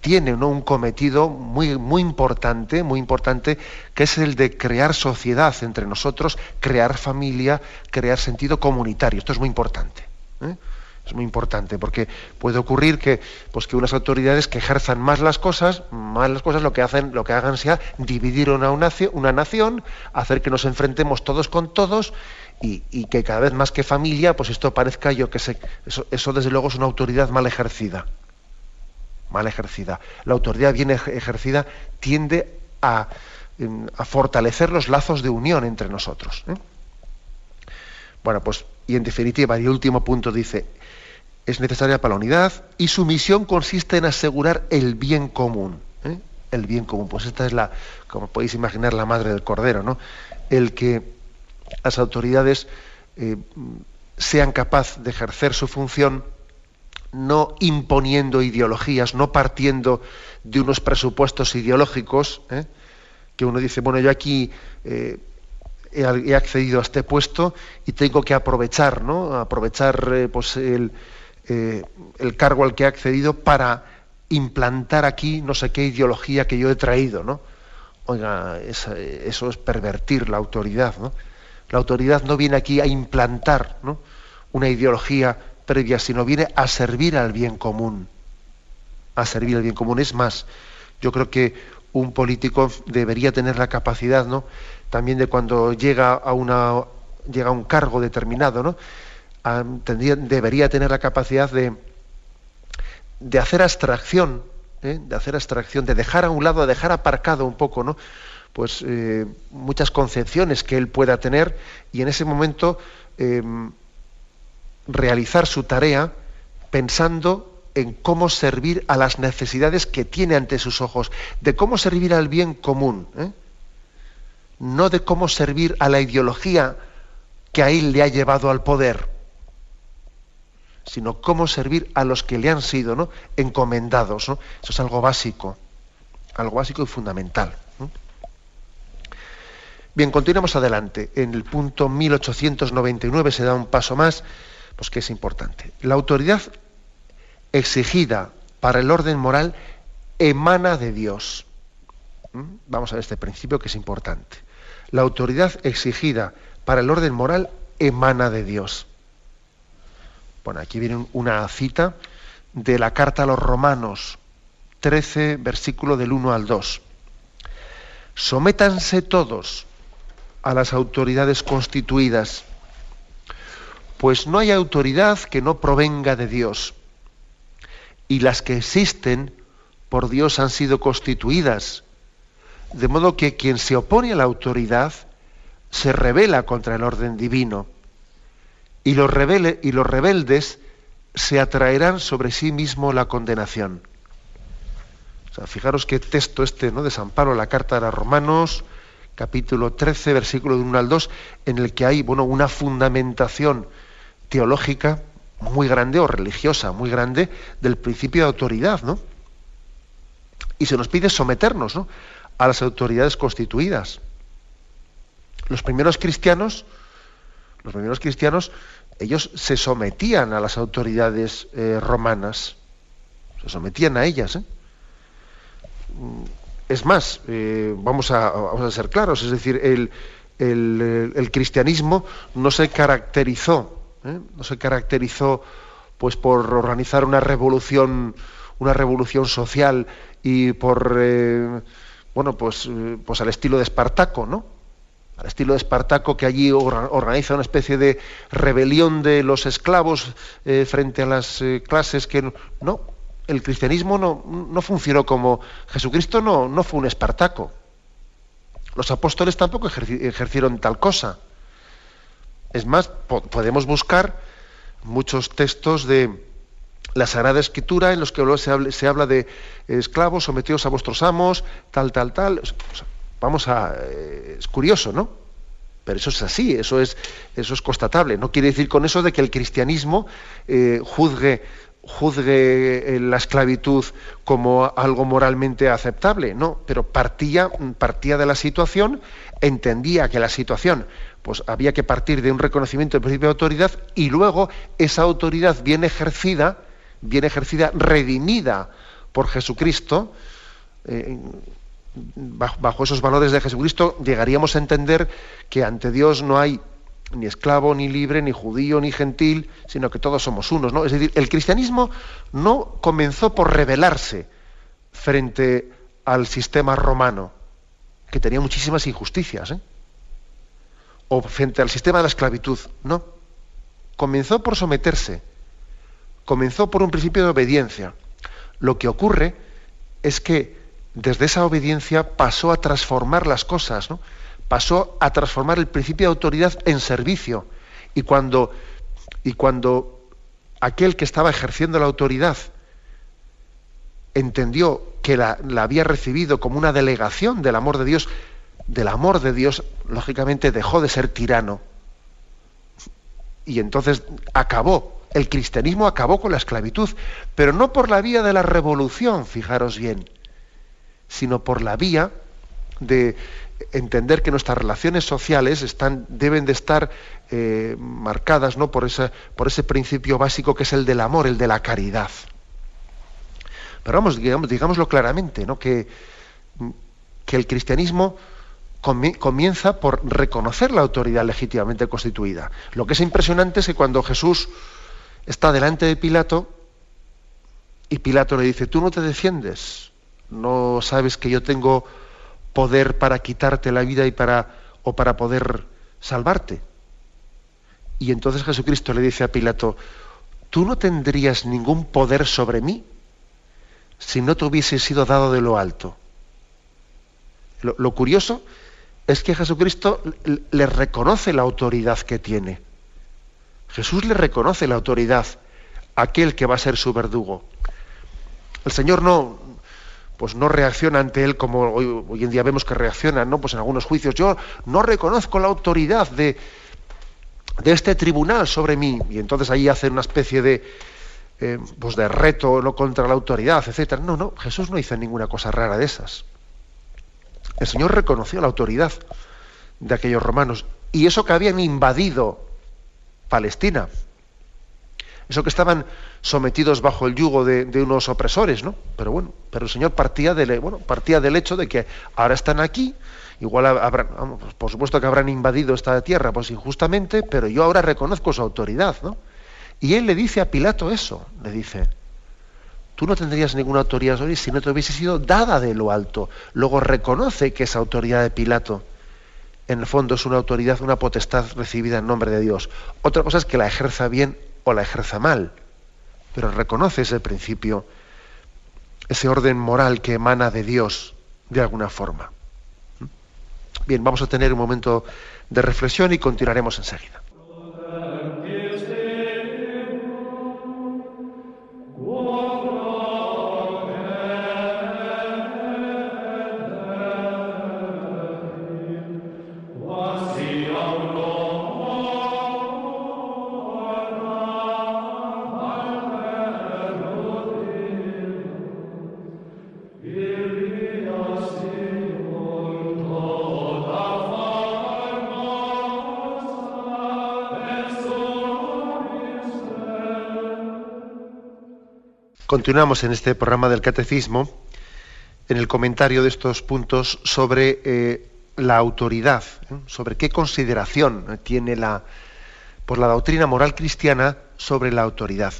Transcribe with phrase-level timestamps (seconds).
[0.00, 3.58] tiene un cometido muy, muy importante, muy importante,
[3.94, 7.60] que es el de crear sociedad entre nosotros, crear familia,
[7.90, 9.18] crear sentido comunitario.
[9.18, 10.04] Esto es muy importante.
[11.06, 12.08] Es muy importante porque
[12.38, 13.20] puede ocurrir que,
[13.52, 17.12] pues, que unas autoridades que ejerzan más las cosas, más las cosas lo que hacen,
[17.12, 19.82] lo que hagan sea dividir una, nación,
[20.12, 22.12] hacer que nos enfrentemos todos con todos
[22.62, 25.58] y, que cada vez más que familia, pues esto parezca yo que sé,
[26.10, 28.06] eso desde luego es una autoridad mal ejercida.
[29.30, 30.00] Mal ejercida.
[30.24, 31.66] La autoridad bien ejercida
[32.00, 33.08] tiende a,
[33.96, 36.44] a fortalecer los lazos de unión entre nosotros.
[36.48, 36.54] ¿eh?
[38.22, 40.66] Bueno, pues, y en definitiva, y último punto dice,
[41.46, 45.80] es necesaria para la unidad y su misión consiste en asegurar el bien común.
[46.04, 46.18] ¿eh?
[46.50, 47.08] El bien común.
[47.08, 47.70] Pues esta es la,
[48.08, 49.98] como podéis imaginar, la madre del cordero, ¿no?
[50.50, 51.02] El que
[51.84, 52.66] las autoridades
[53.16, 53.36] eh,
[54.16, 56.24] sean capaces de ejercer su función
[57.12, 60.00] no imponiendo ideologías, no partiendo
[60.44, 62.64] de unos presupuestos ideológicos, ¿eh?
[63.36, 64.50] que uno dice, bueno, yo aquí
[64.84, 65.18] eh,
[65.92, 67.54] he, accedido a este puesto
[67.86, 69.34] y tengo que aprovechar, ¿no?
[69.34, 70.92] Aprovechar eh, pues el,
[71.46, 73.84] el cargo al que he accedido para
[74.28, 77.40] implantar aquí no sé qué ideología que yo he traído, ¿no?
[78.06, 81.12] Oiga, eso es pervertir la autoridad, ¿no?
[81.70, 83.78] La autoridad no viene aquí a implantar
[84.52, 85.38] una ideología
[85.70, 88.08] previa, sino viene a servir al bien común.
[89.14, 90.00] A servir al bien común.
[90.00, 90.44] Es más,
[91.00, 91.54] yo creo que
[91.92, 94.42] un político debería tener la capacidad, ¿no?
[94.90, 96.82] También de cuando llega a una
[97.30, 98.76] llega a un cargo determinado, ¿no?
[99.44, 101.72] debería tener la capacidad de,
[103.20, 104.42] de hacer abstracción,
[104.82, 104.98] ¿eh?
[105.00, 107.96] de hacer abstracción, de dejar a un lado, de dejar aparcado un poco, ¿no?
[108.52, 111.56] Pues eh, muchas concepciones que él pueda tener
[111.92, 112.78] y en ese momento
[113.18, 113.70] em,
[114.92, 116.12] realizar su tarea
[116.70, 122.14] pensando en cómo servir a las necesidades que tiene ante sus ojos, de cómo servir
[122.14, 123.30] al bien común, ¿eh?
[124.58, 126.76] no de cómo servir a la ideología
[127.52, 129.08] que a él le ha llevado al poder
[130.90, 133.10] sino cómo servir a los que le han sido ¿no?
[133.36, 134.24] encomendados.
[134.24, 135.56] Eso es algo básico,
[136.34, 137.54] algo básico y fundamental.
[139.94, 141.10] Bien, continuamos adelante.
[141.14, 144.24] En el punto 1899 se da un paso más,
[144.76, 145.72] pues que es importante.
[145.82, 146.40] La autoridad
[147.52, 148.30] exigida
[148.60, 149.54] para el orden moral
[150.18, 151.46] emana de Dios.
[152.32, 154.38] Vamos a ver este principio que es importante.
[154.90, 158.86] La autoridad exigida para el orden moral emana de Dios.
[160.44, 161.94] Bueno, aquí viene una cita
[162.52, 164.18] de la carta a los romanos
[164.80, 166.80] 13, versículo del 1 al 2.
[168.14, 169.66] Sométanse todos
[170.42, 172.44] a las autoridades constituidas,
[174.00, 176.72] pues no hay autoridad que no provenga de Dios,
[178.08, 179.30] y las que existen
[179.90, 181.84] por Dios han sido constituidas,
[182.72, 184.94] de modo que quien se opone a la autoridad
[185.70, 187.66] se revela contra el orden divino
[188.84, 189.10] y los,
[189.60, 190.60] y los rebeldes
[191.14, 193.82] se atraerán sobre sí mismo la condenación.
[195.30, 196.82] O sea, fijaros qué texto este ¿no?
[196.82, 198.64] de San Pablo, la carta de los Romanos,
[199.14, 201.10] capítulo 13, versículo de 1 al 2,
[201.44, 203.66] en el que hay bueno, una fundamentación
[204.30, 205.02] teológica
[205.40, 207.28] muy grande o religiosa muy grande
[207.60, 208.98] del principio de autoridad, ¿no?
[210.58, 211.88] Y se nos pide someternos ¿no?
[212.38, 214.00] a las autoridades constituidas.
[215.48, 216.64] Los primeros cristianos,
[217.62, 218.52] los primeros cristianos,
[218.98, 222.56] ellos se sometían a las autoridades eh, romanas,
[223.42, 224.36] se sometían a ellas.
[224.36, 224.42] ¿eh?
[225.98, 226.24] Mm,
[226.68, 228.32] es más, eh, vamos, a,
[228.70, 229.60] ser claros, es decir,
[230.38, 235.42] el, cristianismo no se caracterizó, no se caracterizó
[235.98, 238.14] pues por organizar una revolución,
[238.58, 239.86] una revolución social
[240.22, 240.94] y por
[242.14, 242.68] bueno, pues,
[243.04, 244.44] pues al estilo de Espartaco, ¿no?
[245.20, 247.98] al estilo de Espartaco, que allí organiza una especie de
[248.30, 250.14] rebelión de los esclavos
[250.46, 252.32] eh, frente a las eh, clases que
[252.62, 252.80] no,
[253.26, 257.52] el cristianismo no, no funcionó como Jesucristo no, no fue un Espartaco.
[258.74, 261.18] Los apóstoles tampoco ejercieron tal cosa.
[262.52, 264.20] Es más, podemos buscar
[264.82, 266.10] muchos textos de
[266.94, 269.26] la Sagrada Escritura en los que se, se habla de
[269.68, 272.42] esclavos sometidos a vuestros amos, tal, tal, tal
[273.20, 273.76] vamos a...
[273.78, 275.10] Eh, es curioso, ¿no?
[275.84, 276.96] Pero eso es así, eso es,
[277.36, 278.18] eso es constatable.
[278.18, 280.06] No quiere decir con eso de que el cristianismo
[280.46, 281.42] eh, juzgue,
[281.82, 283.84] juzgue eh, la esclavitud
[284.24, 289.00] como algo moralmente aceptable, no, pero partía, partía de la situación,
[289.40, 290.86] entendía que la situación
[291.22, 295.62] pues había que partir de un reconocimiento del principio de autoridad y luego esa autoridad
[295.62, 296.58] bien ejercida,
[297.00, 298.70] bien ejercida, redimida
[299.12, 300.12] por Jesucristo,
[302.14, 305.08] bajo esos valores de Jesucristo, llegaríamos a entender
[305.48, 306.60] que ante Dios no hay
[307.12, 310.72] ni esclavo, ni libre, ni judío, ni gentil, sino que todos somos unos.
[310.72, 310.84] ¿no?
[310.84, 311.90] Es decir, el cristianismo
[312.32, 314.26] no comenzó por rebelarse
[314.92, 315.70] frente
[316.04, 317.32] al sistema romano,
[318.10, 319.60] que tenía muchísimas injusticias, ¿eh?
[321.10, 322.58] O frente al sistema de la esclavitud.
[322.84, 323.04] No.
[323.96, 325.20] Comenzó por someterse.
[326.24, 327.94] Comenzó por un principio de obediencia.
[328.60, 329.34] Lo que ocurre
[330.02, 330.56] es que
[330.94, 333.88] desde esa obediencia pasó a transformar las cosas,
[334.46, 337.44] pasó a transformar el principio de autoridad en servicio.
[337.94, 338.52] Y cuando,
[339.24, 340.08] y cuando
[340.60, 342.36] aquel que estaba ejerciendo la autoridad
[344.14, 348.08] entendió que la, había recibido como una delegación del amor de Dios,
[348.70, 351.60] del amor de Dios, lógicamente dejó de ser tirano.
[353.44, 356.88] Y entonces acabó, el cristianismo acabó con la esclavitud,
[357.34, 360.08] pero no por la vía de la revolución, fijaros bien,
[361.08, 362.12] sino por la vía
[362.78, 363.16] de
[363.72, 366.90] entender que nuestras relaciones sociales están, deben de estar
[367.32, 368.70] eh, marcadas ¿no?
[368.70, 372.10] por, ese, por ese principio básico que es el del amor, el de la caridad.
[373.82, 375.58] Pero vamos, digamos, digámoslo claramente, ¿no?
[375.58, 375.88] que,
[377.26, 378.16] que el cristianismo
[378.80, 382.50] comienza por reconocer la autoridad legítimamente constituida.
[382.72, 384.48] Lo que es impresionante es que cuando Jesús
[385.26, 386.48] está delante de Pilato
[387.88, 389.90] y Pilato le dice, tú no te defiendes,
[390.30, 391.84] no sabes que yo tengo
[392.52, 395.66] poder para quitarte la vida y para o para poder
[396.00, 396.62] salvarte.
[397.98, 399.76] Y entonces Jesucristo le dice a Pilato,
[400.48, 402.82] tú no tendrías ningún poder sobre mí
[403.98, 405.96] si no te hubiese sido dado de lo alto.
[407.60, 408.42] Lo, lo curioso
[409.10, 410.02] es que Jesucristo
[410.50, 412.60] le reconoce la autoridad que tiene.
[413.68, 415.26] Jesús le reconoce la autoridad
[415.94, 417.44] a aquel que va a ser su verdugo.
[418.64, 419.38] El Señor no,
[420.16, 423.40] pues no reacciona ante él como hoy, en día vemos que reaccionan, ¿no?
[423.40, 424.14] Pues en algunos juicios.
[424.14, 424.36] Yo
[424.66, 426.36] no reconozco la autoridad de,
[427.62, 428.98] de este tribunal sobre mí.
[429.08, 430.62] Y entonces ahí hace una especie de,
[431.40, 432.74] eh, pues de reto ¿no?
[432.74, 433.98] contra la autoridad, etc.
[434.00, 436.24] No, no, Jesús no hizo ninguna cosa rara de esas.
[437.58, 438.92] El Señor reconoció la autoridad
[439.80, 442.40] de aquellos romanos y eso que habían invadido
[443.28, 443.88] Palestina,
[445.28, 445.86] eso que estaban
[446.20, 448.74] sometidos bajo el yugo de, unos opresores, ¿no?
[448.96, 451.86] Pero bueno, pero el Señor partía del, bueno, partía del hecho de que
[452.16, 452.94] ahora están aquí,
[453.40, 457.80] igual habrán, pues por supuesto que habrán invadido esta tierra, pues injustamente, pero yo ahora
[457.80, 459.16] reconozco su autoridad, ¿no?
[459.78, 461.88] Y él le dice a Pilato eso, le dice,
[463.00, 466.28] tú no tendrías ninguna autoridad sobre si no te hubiese sido dada de lo alto.
[466.52, 468.82] Luego reconoce que esa autoridad de Pilato,
[469.68, 472.68] en el fondo, es una autoridad, una potestad recibida en nombre de Dios.
[473.00, 475.50] Otra cosa es que la ejerza bien o la ejerza mal,
[476.34, 477.86] pero reconoce ese principio,
[479.08, 481.14] ese orden moral que emana de Dios
[481.48, 482.30] de alguna forma.
[483.86, 485.06] Bien, vamos a tener un momento
[485.48, 487.22] de reflexión y continuaremos enseguida.
[522.50, 524.50] Continuamos en este programa del Catecismo
[525.48, 529.76] en el comentario de estos puntos sobre eh, la autoridad, ¿eh?
[529.86, 532.02] sobre qué consideración tiene la,
[532.86, 535.54] por la doctrina moral cristiana sobre la autoridad.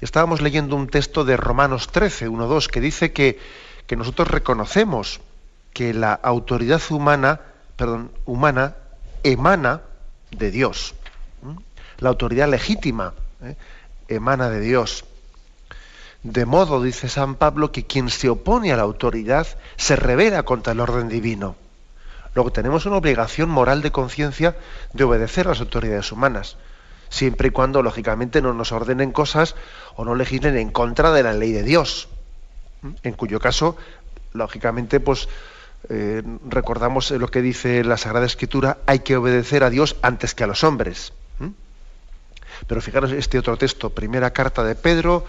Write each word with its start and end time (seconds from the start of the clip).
Y 0.00 0.06
estábamos 0.06 0.40
leyendo 0.40 0.76
un 0.76 0.88
texto 0.88 1.26
de 1.26 1.36
Romanos 1.36 1.88
13, 1.88 2.28
1, 2.28 2.46
2, 2.46 2.68
que 2.68 2.80
dice 2.80 3.12
que, 3.12 3.38
que 3.86 3.96
nosotros 3.96 4.28
reconocemos 4.28 5.20
que 5.74 5.92
la 5.92 6.14
autoridad 6.14 6.80
humana, 6.88 7.42
perdón, 7.76 8.12
humana 8.24 8.76
emana 9.24 9.82
de 10.30 10.50
Dios. 10.50 10.94
La 11.98 12.08
autoridad 12.08 12.48
legítima 12.48 13.12
¿eh? 13.44 13.56
emana 14.08 14.48
de 14.48 14.60
Dios. 14.60 15.04
De 16.22 16.44
modo, 16.44 16.82
dice 16.82 17.08
San 17.08 17.34
Pablo, 17.34 17.72
que 17.72 17.86
quien 17.86 18.10
se 18.10 18.28
opone 18.28 18.72
a 18.72 18.76
la 18.76 18.82
autoridad 18.82 19.46
se 19.76 19.96
revela 19.96 20.42
contra 20.42 20.72
el 20.72 20.80
orden 20.80 21.08
divino. 21.08 21.56
Luego 22.34 22.52
tenemos 22.52 22.86
una 22.86 22.96
obligación 22.96 23.48
moral 23.48 23.80
de 23.82 23.90
conciencia 23.90 24.56
de 24.92 25.04
obedecer 25.04 25.46
a 25.46 25.50
las 25.50 25.60
autoridades 25.60 26.12
humanas, 26.12 26.56
siempre 27.08 27.48
y 27.48 27.50
cuando, 27.50 27.82
lógicamente, 27.82 28.42
no 28.42 28.52
nos 28.52 28.70
ordenen 28.70 29.12
cosas 29.12 29.56
o 29.96 30.04
no 30.04 30.14
legislen 30.14 30.56
en 30.56 30.70
contra 30.70 31.10
de 31.12 31.22
la 31.22 31.32
ley 31.32 31.52
de 31.52 31.62
Dios. 31.62 32.08
En 33.02 33.14
cuyo 33.14 33.40
caso, 33.40 33.76
lógicamente, 34.32 35.00
pues 35.00 35.28
eh, 35.88 36.22
recordamos 36.46 37.10
lo 37.10 37.28
que 37.28 37.42
dice 37.42 37.82
la 37.82 37.96
Sagrada 37.96 38.26
Escritura, 38.26 38.78
hay 38.86 39.00
que 39.00 39.16
obedecer 39.16 39.64
a 39.64 39.70
Dios 39.70 39.96
antes 40.02 40.34
que 40.34 40.44
a 40.44 40.46
los 40.46 40.64
hombres. 40.64 41.14
Pero 42.66 42.82
fijaros 42.82 43.10
este 43.12 43.38
otro 43.38 43.56
texto, 43.56 43.90
primera 43.90 44.32
carta 44.32 44.62
de 44.62 44.74
Pedro, 44.74 45.24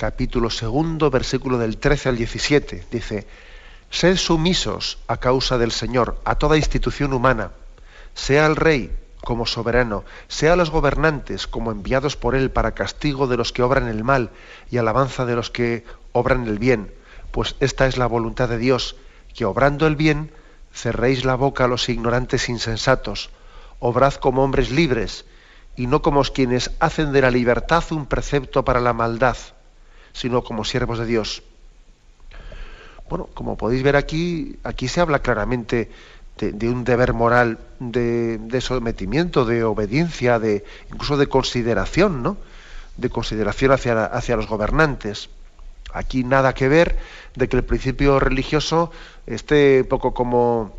capítulo 0.00 0.48
segundo, 0.48 1.10
versículo 1.10 1.58
del 1.58 1.76
13 1.76 2.08
al 2.08 2.16
17. 2.16 2.86
Dice, 2.90 3.26
sed 3.90 4.16
sumisos 4.16 4.96
a 5.08 5.18
causa 5.18 5.58
del 5.58 5.72
Señor 5.72 6.18
a 6.24 6.36
toda 6.36 6.56
institución 6.56 7.12
humana, 7.12 7.50
sea 8.14 8.46
el 8.46 8.56
rey 8.56 8.96
como 9.22 9.44
soberano, 9.44 10.04
sea 10.26 10.56
los 10.56 10.70
gobernantes 10.70 11.46
como 11.46 11.70
enviados 11.70 12.16
por 12.16 12.34
él 12.34 12.50
para 12.50 12.72
castigo 12.72 13.26
de 13.26 13.36
los 13.36 13.52
que 13.52 13.62
obran 13.62 13.88
el 13.88 14.02
mal 14.02 14.30
y 14.70 14.78
alabanza 14.78 15.26
de 15.26 15.36
los 15.36 15.50
que 15.50 15.84
obran 16.12 16.46
el 16.46 16.58
bien, 16.58 16.94
pues 17.30 17.56
esta 17.60 17.86
es 17.86 17.98
la 17.98 18.06
voluntad 18.06 18.48
de 18.48 18.56
Dios, 18.56 18.96
que 19.34 19.44
obrando 19.44 19.86
el 19.86 19.96
bien 19.96 20.32
cerréis 20.72 21.26
la 21.26 21.34
boca 21.34 21.64
a 21.64 21.68
los 21.68 21.90
ignorantes 21.90 22.48
insensatos, 22.48 23.28
obrad 23.80 24.14
como 24.14 24.44
hombres 24.44 24.70
libres, 24.70 25.26
y 25.76 25.88
no 25.88 26.00
como 26.00 26.22
quienes 26.22 26.70
hacen 26.80 27.12
de 27.12 27.20
la 27.20 27.30
libertad 27.30 27.84
un 27.90 28.06
precepto 28.06 28.64
para 28.64 28.80
la 28.80 28.94
maldad 28.94 29.36
sino 30.12 30.42
como 30.42 30.64
siervos 30.64 30.98
de 30.98 31.06
Dios. 31.06 31.42
Bueno, 33.08 33.28
como 33.34 33.56
podéis 33.56 33.82
ver 33.82 33.96
aquí, 33.96 34.56
aquí 34.62 34.86
se 34.86 35.00
habla 35.00 35.18
claramente 35.18 35.90
de, 36.38 36.68
un 36.68 36.84
deber 36.84 37.12
moral 37.12 37.58
de, 37.80 38.60
sometimiento, 38.60 39.44
de 39.44 39.64
obediencia, 39.64 40.38
de 40.38 40.64
incluso 40.92 41.16
de 41.16 41.26
consideración, 41.26 42.22
¿no? 42.22 42.36
De 42.96 43.10
consideración 43.10 43.72
hacia, 43.72 44.04
hacia 44.06 44.36
los 44.36 44.46
gobernantes. 44.46 45.28
Aquí 45.92 46.22
nada 46.22 46.54
que 46.54 46.68
ver 46.68 46.96
de 47.34 47.48
que 47.48 47.56
el 47.56 47.64
principio 47.64 48.20
religioso 48.20 48.92
esté 49.26 49.84
poco 49.84 50.14
como 50.14 50.72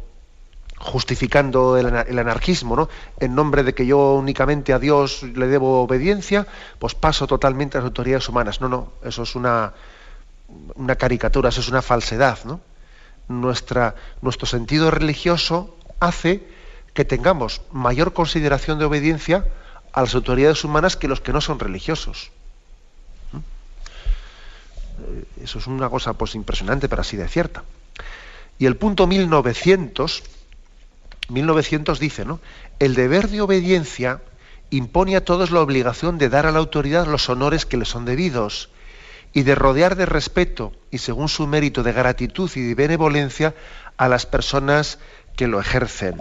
justificando 0.82 1.78
el, 1.78 2.20
anarquismo, 2.20 2.76
¿no? 2.76 2.90
En 3.20 3.36
nombre 3.36 3.64
de 3.64 3.74
que 3.74 3.86
yo 3.86 4.16
únicamente 4.16 4.74
a 4.74 4.80
Dios 4.80 5.24
le 5.24 5.48
debo 5.48 5.84
obediencia, 5.84 6.48
pues 6.80 6.96
paso 6.96 7.28
totalmente 7.28 7.78
a 7.78 7.82
las 7.82 7.90
autoridades 7.90 8.28
humanas. 8.28 8.62
No, 8.62 8.68
no, 8.68 8.92
eso 9.04 9.24
es 9.24 9.36
una, 9.36 9.74
una 10.76 10.96
caricatura, 10.96 11.50
eso 11.50 11.62
es 11.62 11.70
una 11.70 11.82
falsedad, 11.82 12.40
¿no? 12.46 12.60
Nuestra, 13.28 13.96
nuestro 14.22 14.48
sentido 14.48 14.92
religioso 14.92 15.78
hace 16.00 16.44
que 16.94 17.06
tengamos 17.06 17.62
mayor 17.72 18.14
consideración 18.14 18.80
de 18.80 18.86
obediencia 18.86 19.46
a 19.94 20.02
las 20.02 20.16
autoridades 20.16 20.64
humanas 20.64 20.98
que 20.98 21.08
los 21.08 21.22
que 21.22 21.32
no 21.32 21.42
son 21.42 21.60
religiosos. 21.60 22.32
¿Mm? 23.32 23.38
Eso 25.44 25.60
es 25.60 25.68
una 25.68 25.90
cosa 25.90 26.14
pues 26.14 26.34
impresionante, 26.34 26.90
pero 26.90 27.02
así 27.02 27.18
de 27.18 27.28
cierta. 27.28 27.64
Y 28.58 28.66
el 28.66 28.76
punto 28.76 29.08
1900, 29.08 30.24
1900 31.32 32.00
dice, 32.00 32.26
¿no? 32.26 32.40
El 32.80 32.96
deber 32.96 33.30
de 33.30 33.42
obediencia 33.42 34.22
impone 34.70 35.16
a 35.16 35.26
todos 35.26 35.52
la 35.52 35.62
obligación 35.62 36.18
de 36.18 36.30
dar 36.30 36.46
a 36.46 36.52
la 36.52 36.60
autoridad 36.60 37.06
los 37.06 37.30
honores 37.30 37.66
que 37.66 37.78
le 37.78 37.86
son 37.86 38.06
debidos 38.06 38.70
y 39.34 39.44
de 39.44 39.56
rodear 39.56 39.96
de 39.96 40.06
respeto 40.06 40.74
y 40.90 40.98
según 40.98 41.30
su 41.30 41.48
mérito 41.48 41.84
de 41.84 41.94
gratitud 41.94 42.50
y 42.56 42.62
de 42.62 42.76
benevolencia 42.76 43.54
a 43.98 44.08
las 44.08 44.26
personas 44.26 45.00
que 45.36 45.48
lo 45.48 45.60
ejercen. 45.60 46.18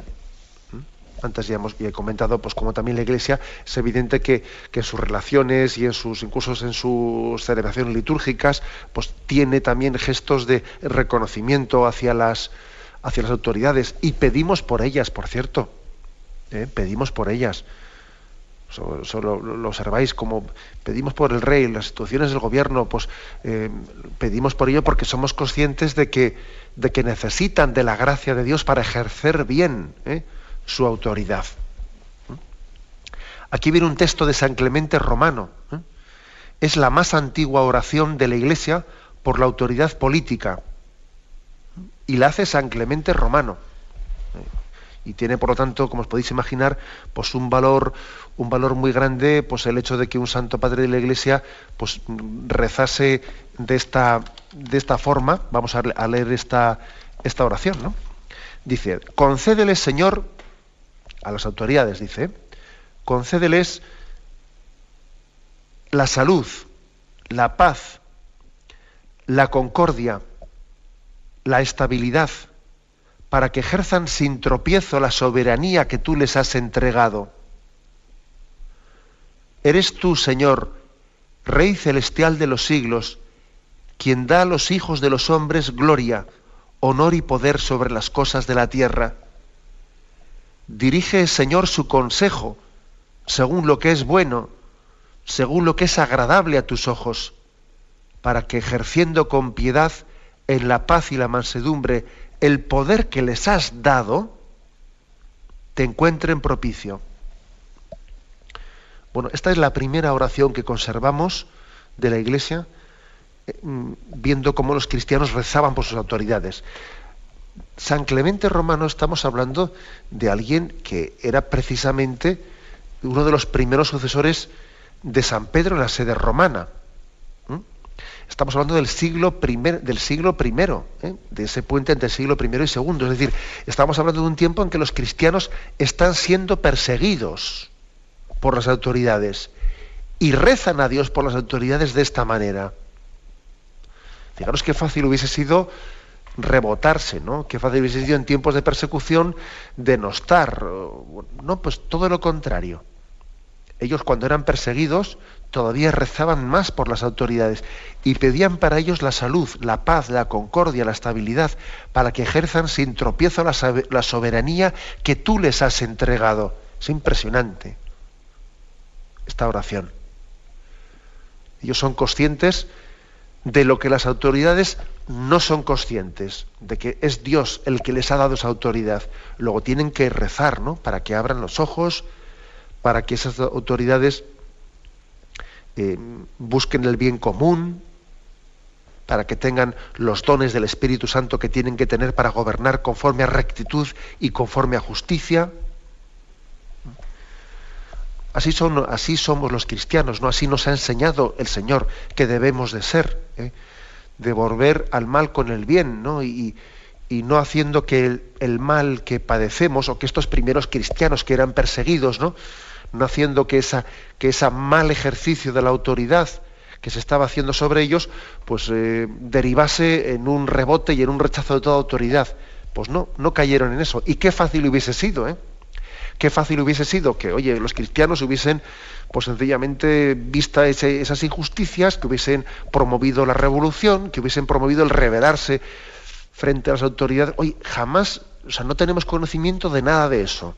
¿Mm? 0.73 0.79
Antes 1.23 1.47
ya 1.47 1.57
hemos 1.57 1.75
he 1.81 1.93
comentado, 1.93 2.41
pues 2.41 2.55
como 2.55 2.73
también 2.73 2.97
la 2.97 3.03
Iglesia, 3.03 3.41
es 3.65 3.77
evidente 3.77 4.21
que, 4.21 4.45
en 4.73 4.83
sus 4.83 5.01
relaciones 5.01 5.79
y 5.79 5.87
en 5.87 5.93
sus, 5.93 6.23
incluso 6.23 6.53
en 6.65 6.73
sus 6.73 7.45
celebraciones 7.45 7.95
litúrgicas, 7.95 8.63
pues 8.93 9.13
tiene 9.27 9.61
también 9.61 9.95
gestos 9.95 10.47
de 10.47 10.63
reconocimiento 10.83 11.87
hacia 11.87 12.15
las, 12.15 12.51
hacia 13.03 13.23
las 13.23 13.33
autoridades 13.33 13.95
y 14.01 14.13
pedimos 14.13 14.63
por 14.63 14.83
ellas, 14.83 15.11
por 15.11 15.29
cierto, 15.29 15.71
¿eh? 16.51 16.67
pedimos 16.73 17.13
por 17.13 17.29
ellas. 17.29 17.65
Solo, 18.71 19.41
lo 19.41 19.69
observáis 19.69 20.15
como 20.15 20.47
pedimos 20.85 21.13
por 21.13 21.33
el 21.33 21.43
rey, 21.43 21.67
las 21.67 21.87
instituciones 21.87 22.31
del 22.31 22.39
gobierno, 22.39 22.89
pues 22.89 23.09
eh, 23.43 23.69
pedimos 24.19 24.55
por 24.55 24.69
ello 24.69 24.85
porque 24.85 25.05
somos 25.05 25.35
conscientes 25.35 25.97
de 25.97 26.09
que, 26.09 26.39
de 26.77 26.93
que 26.93 27.03
necesitan 27.03 27.75
de 27.75 27.83
la 27.83 27.97
gracia 27.97 28.37
de 28.37 28.45
Dios 28.45 28.63
para 28.63 28.83
ejercer 28.83 29.45
bien 29.45 29.93
¿eh? 30.05 30.23
su 30.67 30.87
autoridad. 30.87 31.45
Aquí 33.51 33.73
viene 33.73 33.89
un 33.89 33.97
texto 33.97 34.25
de 34.27 34.35
San 34.35 34.55
Clemente 34.55 35.01
Romano. 35.01 35.51
Es 36.61 36.77
la 36.77 36.91
más 36.91 37.15
antigua 37.15 37.63
oración 37.63 38.19
de 38.19 38.29
la 38.29 38.37
Iglesia 38.37 38.85
por 39.25 39.41
la 39.41 39.47
autoridad 39.47 39.99
política. 39.99 40.61
Y 42.11 42.17
la 42.17 42.27
hace 42.27 42.45
San 42.45 42.71
Clemente 42.71 43.13
Romano 43.13 43.57
y 45.05 45.15
tiene 45.15 45.39
por 45.39 45.51
lo 45.51 45.55
tanto 45.55 45.89
como 45.89 46.03
os 46.03 46.09
podéis 46.09 46.33
imaginar 46.33 46.77
pues 47.13 47.37
un 47.37 47.51
valor 47.51 47.93
un 48.37 48.51
valor 48.51 48.75
muy 48.75 48.91
grande 48.91 49.45
pues 49.45 49.65
el 49.67 49.79
hecho 49.79 49.97
de 49.97 50.09
que 50.09 50.19
un 50.19 50.27
santo 50.27 50.59
padre 50.59 50.83
de 50.83 50.89
la 50.89 50.99
iglesia 50.99 51.45
pues 51.77 52.01
rezase 52.49 53.23
de 53.59 53.77
esta 53.77 54.25
de 54.53 54.77
esta 54.77 54.99
forma 54.99 55.43
vamos 55.53 55.77
a, 55.77 55.83
leer 56.09 56.33
esta 56.33 56.81
esta 57.23 57.45
oración 57.45 57.81
¿no? 57.81 57.95
dice 58.65 58.99
concédeles 59.15 59.79
señor 59.79 60.25
a 61.23 61.31
las 61.31 61.47
autoridades 61.47 62.01
dice 62.01 62.31
concédeles 63.05 63.83
la 65.93 66.09
salud 66.09 66.47
la 67.29 67.57
paz 67.57 68.01
la 69.27 69.47
concordia 69.47 70.21
la 71.45 71.61
estabilidad 71.61 72.31
para 73.29 73.53
que 73.53 73.61
ejerzan 73.61 74.09
sin 74.09 74.41
tropiezo 74.41 74.99
la 75.01 75.11
soberanía 75.11 75.89
que 75.89 75.99
tú 75.99 76.17
les 76.17 76.37
has 76.37 76.55
entregado. 76.57 77.33
Eres 79.63 79.95
tú, 79.95 80.17
Señor, 80.17 80.75
Rey 81.45 81.75
celestial 81.75 82.39
de 82.39 82.47
los 82.47 82.65
siglos, 82.65 83.19
quien 83.99 84.27
da 84.27 84.43
a 84.43 84.45
los 84.45 84.71
hijos 84.71 85.01
de 85.01 85.11
los 85.11 85.31
hombres 85.31 85.75
gloria, 85.75 86.27
honor 86.81 87.15
y 87.15 87.23
poder 87.23 87.61
sobre 87.61 87.91
las 87.91 88.11
cosas 88.11 88.47
de 88.47 88.55
la 88.55 88.69
tierra. 88.69 89.15
Dirige, 90.67 91.27
Señor, 91.27 91.67
su 91.67 91.87
consejo, 91.89 92.57
según 93.27 93.67
lo 93.67 93.79
que 93.79 93.93
es 93.93 94.05
bueno, 94.05 94.49
según 95.25 95.65
lo 95.65 95.77
que 95.77 95.85
es 95.85 95.99
agradable 95.99 96.59
a 96.59 96.67
tus 96.67 96.89
ojos, 96.89 97.33
para 98.23 98.47
que 98.47 98.59
ejerciendo 98.59 99.29
con 99.29 99.53
piedad 99.53 99.93
en 100.51 100.67
la 100.67 100.87
paz 100.87 101.13
y 101.13 101.17
la 101.17 101.29
mansedumbre 101.29 102.05
el 102.41 102.61
poder 102.61 103.09
que 103.09 103.23
les 103.23 103.47
has 103.47 103.83
dado 103.83 104.37
te 105.75 105.85
encuentren 105.85 106.41
propicio. 106.41 107.01
Bueno, 109.13 109.31
esta 109.33 109.53
es 109.53 109.59
la 109.59 109.73
primera 109.73 110.13
oración 110.13 110.53
que 110.53 110.65
conservamos 110.65 111.47
de 111.97 112.11
la 112.11 112.19
Iglesia, 112.19 112.67
eh, 113.47 113.55
mm, 113.63 113.93
viendo 114.07 114.55
cómo 114.55 114.75
los 114.75 114.89
cristianos 114.89 115.33
rezaban 115.33 115.75
por 115.75 115.85
sus 115.85 115.97
autoridades. 115.97 116.65
San 117.77 118.05
Clemente 118.05 118.49
Romano 118.49 118.87
estamos 118.87 119.25
hablando 119.25 119.73
de 120.11 120.31
alguien 120.31 120.75
que 120.83 121.17
era 121.23 121.43
precisamente 121.43 122.43
uno 123.03 123.25
de 123.25 123.31
los 123.31 123.47
primeros 123.47 123.89
sucesores 123.89 124.49
de 125.03 125.23
San 125.23 125.47
Pedro 125.47 125.77
en 125.77 125.83
la 125.83 125.89
sede 125.89 126.15
romana. 126.15 126.69
Estamos 128.31 128.55
hablando 128.55 128.77
del 128.77 128.87
siglo, 128.87 129.39
del 129.43 129.99
siglo 129.99 130.37
primero, 130.37 130.87
¿eh? 131.03 131.15
de 131.31 131.45
ese 131.45 131.63
puente 131.63 131.93
entre 131.93 132.07
el 132.07 132.13
siglo 132.13 132.37
primero 132.37 132.63
y 132.63 132.69
segundo. 132.69 133.05
Es 133.05 133.19
decir, 133.19 133.35
estamos 133.67 133.99
hablando 133.99 134.23
de 134.23 134.29
un 134.29 134.37
tiempo 134.37 134.63
en 134.63 134.71
que 134.71 134.79
los 134.79 134.93
cristianos 134.93 135.51
están 135.79 136.15
siendo 136.15 136.63
perseguidos 136.63 137.71
por 138.39 138.55
las 138.55 138.69
autoridades 138.69 139.51
y 140.21 140.33
rezan 140.33 140.81
a 140.81 140.89
Dios 140.89 141.11
por 141.11 141.25
las 141.25 141.35
autoridades 141.35 141.93
de 141.93 142.03
esta 142.03 142.25
manera. 142.25 142.73
Fijaros 144.37 144.63
qué 144.63 144.75
fácil 144.75 145.07
hubiese 145.07 145.27
sido 145.27 145.69
rebotarse, 146.39 147.21
¿no? 147.21 147.49
Qué 147.49 147.59
fácil 147.59 147.81
hubiese 147.81 148.05
sido 148.05 148.17
en 148.17 148.25
tiempos 148.25 148.55
de 148.55 148.63
persecución 148.63 149.35
denostar. 149.77 150.65
No, 151.43 151.61
pues 151.61 151.81
todo 151.89 152.09
lo 152.09 152.21
contrario. 152.21 152.85
Ellos 153.81 154.03
cuando 154.03 154.27
eran 154.27 154.45
perseguidos 154.45 155.17
todavía 155.51 155.91
rezaban 155.91 156.47
más 156.47 156.71
por 156.71 156.89
las 156.89 157.03
autoridades 157.03 157.65
y 158.05 158.15
pedían 158.15 158.59
para 158.59 158.79
ellos 158.79 159.03
la 159.03 159.11
salud, 159.11 159.49
la 159.61 159.85
paz, 159.85 160.11
la 160.11 160.27
concordia, 160.27 160.85
la 160.85 160.93
estabilidad, 160.93 161.51
para 161.93 162.13
que 162.13 162.23
ejerzan 162.23 162.69
sin 162.69 162.95
tropiezo 162.95 163.43
la, 163.43 164.03
soberanía 164.03 164.75
que 165.03 165.17
tú 165.17 165.39
les 165.39 165.63
has 165.63 165.81
entregado. 165.81 166.55
Es 166.79 166.91
impresionante 166.91 167.77
esta 169.27 169.49
oración. 169.49 169.91
Ellos 171.63 171.79
son 171.79 171.95
conscientes 171.95 172.67
de 173.45 173.65
lo 173.65 173.79
que 173.79 173.89
las 173.89 174.05
autoridades 174.05 174.77
no 175.09 175.41
son 175.41 175.63
conscientes, 175.63 176.47
de 176.61 176.77
que 176.77 176.99
es 177.01 177.25
Dios 177.25 177.63
el 177.65 177.81
que 177.81 177.93
les 177.95 178.11
ha 178.11 178.19
dado 178.19 178.35
esa 178.35 178.49
autoridad. 178.49 179.03
Luego 179.39 179.63
tienen 179.63 179.91
que 179.91 180.11
rezar, 180.11 180.61
¿no? 180.61 180.77
Para 180.77 181.03
que 181.03 181.15
abran 181.15 181.41
los 181.41 181.61
ojos, 181.61 182.05
para 182.83 183.03
que 183.03 183.15
esas 183.15 183.39
autoridades 183.41 184.25
eh, 185.77 185.97
busquen 186.39 186.85
el 186.85 186.97
bien 186.97 187.19
común, 187.19 187.83
para 189.07 189.27
que 189.27 189.35
tengan 189.35 189.75
los 189.97 190.23
dones 190.23 190.53
del 190.53 190.65
Espíritu 190.65 191.07
Santo 191.07 191.39
que 191.39 191.49
tienen 191.49 191.77
que 191.77 191.87
tener 191.87 192.15
para 192.15 192.31
gobernar 192.31 192.81
conforme 192.81 193.25
a 193.25 193.27
rectitud 193.27 193.89
y 194.21 194.31
conforme 194.31 194.77
a 194.77 194.81
justicia. 194.81 195.51
Así, 198.33 198.53
son, 198.53 198.87
así 198.89 199.17
somos 199.17 199.51
los 199.51 199.67
cristianos, 199.67 200.21
¿no? 200.21 200.29
Así 200.29 200.47
nos 200.47 200.69
ha 200.69 200.71
enseñado 200.71 201.35
el 201.39 201.49
Señor 201.49 201.89
que 202.15 202.29
debemos 202.29 202.71
de 202.71 202.83
ser, 202.83 203.21
¿eh? 203.37 203.51
de 204.19 204.33
volver 204.33 204.87
al 204.93 205.07
mal 205.07 205.33
con 205.33 205.51
el 205.51 205.65
bien, 205.65 206.03
¿no? 206.03 206.23
Y, 206.23 206.55
no 207.09 207.39
haciendo 207.39 207.87
que 207.87 208.07
el, 208.07 208.23
el, 208.39 208.61
mal 208.61 209.03
que 209.03 209.19
padecemos, 209.19 209.89
o 209.89 209.99
que 209.99 210.07
estos 210.07 210.29
primeros 210.29 210.69
cristianos 210.69 211.25
que 211.25 211.35
eran 211.35 211.55
perseguidos, 211.55 212.21
¿no? 212.21 212.37
No 212.93 213.05
haciendo 213.05 213.47
que 213.47 213.59
esa, 213.59 213.85
que 214.19 214.29
ese 214.29 214.49
mal 214.51 214.91
ejercicio 214.91 215.53
de 215.53 215.63
la 215.63 215.71
autoridad 215.71 216.29
que 216.81 216.91
se 216.91 216.99
estaba 216.99 217.27
haciendo 217.27 217.53
sobre 217.53 217.83
ellos, 217.83 218.09
pues 218.45 218.71
eh, 218.73 219.07
derivase 219.09 220.13
en 220.15 220.29
un 220.29 220.47
rebote 220.47 220.95
y 220.95 221.03
en 221.03 221.11
un 221.11 221.19
rechazo 221.19 221.55
de 221.55 221.61
toda 221.61 221.77
autoridad. 221.77 222.29
Pues 222.73 222.89
no, 222.89 223.09
no 223.19 223.35
cayeron 223.35 223.73
en 223.73 223.81
eso. 223.81 224.03
Y 224.07 224.15
qué 224.15 224.33
fácil 224.33 224.67
hubiese 224.67 224.93
sido, 224.93 225.29
¿eh? 225.29 225.37
Qué 226.19 226.29
fácil 226.29 226.61
hubiese 226.61 226.85
sido 226.85 227.17
que, 227.17 227.33
oye, 227.33 227.59
los 227.59 227.73
cristianos 227.73 228.21
hubiesen, 228.21 228.61
pues 229.11 229.25
sencillamente, 229.25 230.15
vista 230.15 230.69
esas 230.69 231.23
injusticias, 231.23 231.97
que 231.97 232.07
hubiesen 232.07 232.45
promovido 232.71 233.25
la 233.25 233.33
revolución, 233.33 234.11
que 234.11 234.21
hubiesen 234.21 234.47
promovido 234.47 234.83
el 234.83 234.91
rebelarse 234.91 235.63
frente 236.33 236.71
a 236.71 236.75
las 236.75 236.83
autoridades. 236.83 237.35
Oye, 237.39 237.57
jamás, 237.63 238.21
o 238.47 238.51
sea, 238.51 238.67
no 238.67 238.77
tenemos 238.77 239.07
conocimiento 239.07 239.71
de 239.71 239.81
nada 239.81 240.11
de 240.11 240.23
eso. 240.23 240.55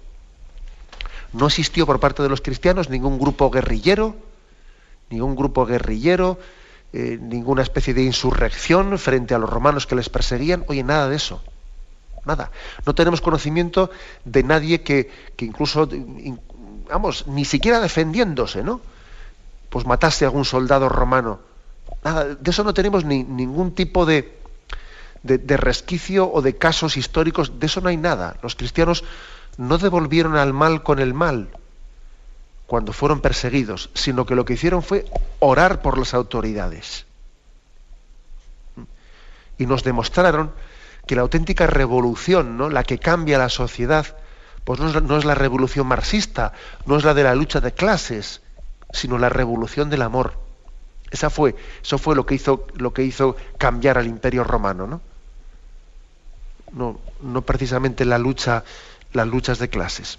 No 1.32 1.46
existió 1.46 1.86
por 1.86 2.00
parte 2.00 2.22
de 2.22 2.28
los 2.28 2.40
cristianos 2.40 2.90
ningún 2.90 3.18
grupo 3.18 3.50
guerrillero, 3.50 4.16
ningún 5.08 5.34
grupo 5.34 5.64
guerrillero, 5.64 6.38
eh, 6.92 7.18
ninguna 7.20 7.62
especie 7.62 7.94
de 7.94 8.02
insurrección 8.02 8.98
frente 8.98 9.34
a 9.34 9.38
los 9.38 9.48
romanos 9.48 9.86
que 9.86 9.94
les 9.94 10.10
perseguían. 10.10 10.64
Oye, 10.68 10.82
nada 10.82 11.08
de 11.08 11.16
eso. 11.16 11.42
Nada. 12.26 12.50
No 12.84 12.94
tenemos 12.94 13.20
conocimiento 13.20 13.90
de 14.24 14.42
nadie 14.42 14.82
que, 14.82 15.10
incluso, 15.38 15.88
vamos, 16.88 17.26
ni 17.26 17.44
siquiera 17.44 17.80
defendiéndose, 17.80 18.62
¿no? 18.62 18.80
Pues 19.70 19.86
matase 19.86 20.24
a 20.24 20.28
algún 20.28 20.44
soldado 20.44 20.88
romano. 20.88 21.40
Nada, 22.04 22.34
de 22.34 22.50
eso 22.50 22.62
no 22.62 22.74
tenemos 22.74 23.04
ni, 23.04 23.24
ningún 23.24 23.74
tipo 23.74 24.04
de, 24.04 24.38
de 25.22 25.56
resquicio 25.56 26.30
o 26.30 26.42
de 26.42 26.56
casos 26.58 26.96
históricos, 26.96 27.58
de 27.58 27.66
eso 27.66 27.80
no 27.80 27.88
hay 27.88 27.96
nada. 27.96 28.36
Los 28.42 28.54
cristianos 28.54 29.02
no 29.56 29.78
devolvieron 29.78 30.36
al 30.36 30.52
mal 30.52 30.82
con 30.82 30.98
el 30.98 31.14
mal 31.14 31.48
cuando 32.66 32.92
fueron 32.92 33.20
perseguidos, 33.20 33.90
sino 33.94 34.24
que 34.24 34.34
lo 34.34 34.44
que 34.44 34.54
hicieron 34.54 34.82
fue 34.82 35.04
orar 35.40 35.82
por 35.82 35.98
las 35.98 36.14
autoridades. 36.14 37.04
Y 39.58 39.66
nos 39.66 39.84
demostraron 39.84 40.52
que 41.06 41.14
la 41.14 41.22
auténtica 41.22 41.66
revolución, 41.66 42.56
¿no? 42.56 42.70
la 42.70 42.84
que 42.84 42.98
cambia 42.98 43.36
la 43.36 43.50
sociedad, 43.50 44.16
pues 44.64 44.80
no 44.80 44.88
es, 44.88 45.02
no 45.02 45.18
es 45.18 45.24
la 45.24 45.34
revolución 45.34 45.86
marxista, 45.86 46.52
no 46.86 46.96
es 46.96 47.04
la 47.04 47.12
de 47.12 47.24
la 47.24 47.34
lucha 47.34 47.60
de 47.60 47.72
clases, 47.72 48.40
sino 48.92 49.18
la 49.18 49.28
revolución 49.28 49.90
del 49.90 50.02
amor. 50.02 50.34
Esa 51.10 51.28
fue, 51.28 51.54
eso 51.82 51.98
fue 51.98 52.16
lo 52.16 52.24
que 52.24 52.34
hizo, 52.36 52.66
lo 52.74 52.94
que 52.94 53.02
hizo 53.02 53.36
cambiar 53.58 53.98
al 53.98 54.06
imperio 54.06 54.44
romano, 54.44 54.86
¿no? 54.86 55.00
No, 56.72 56.98
no 57.20 57.42
precisamente 57.42 58.06
la 58.06 58.16
lucha, 58.16 58.64
las 59.12 59.26
luchas 59.26 59.58
de 59.58 59.68
clases. 59.68 60.18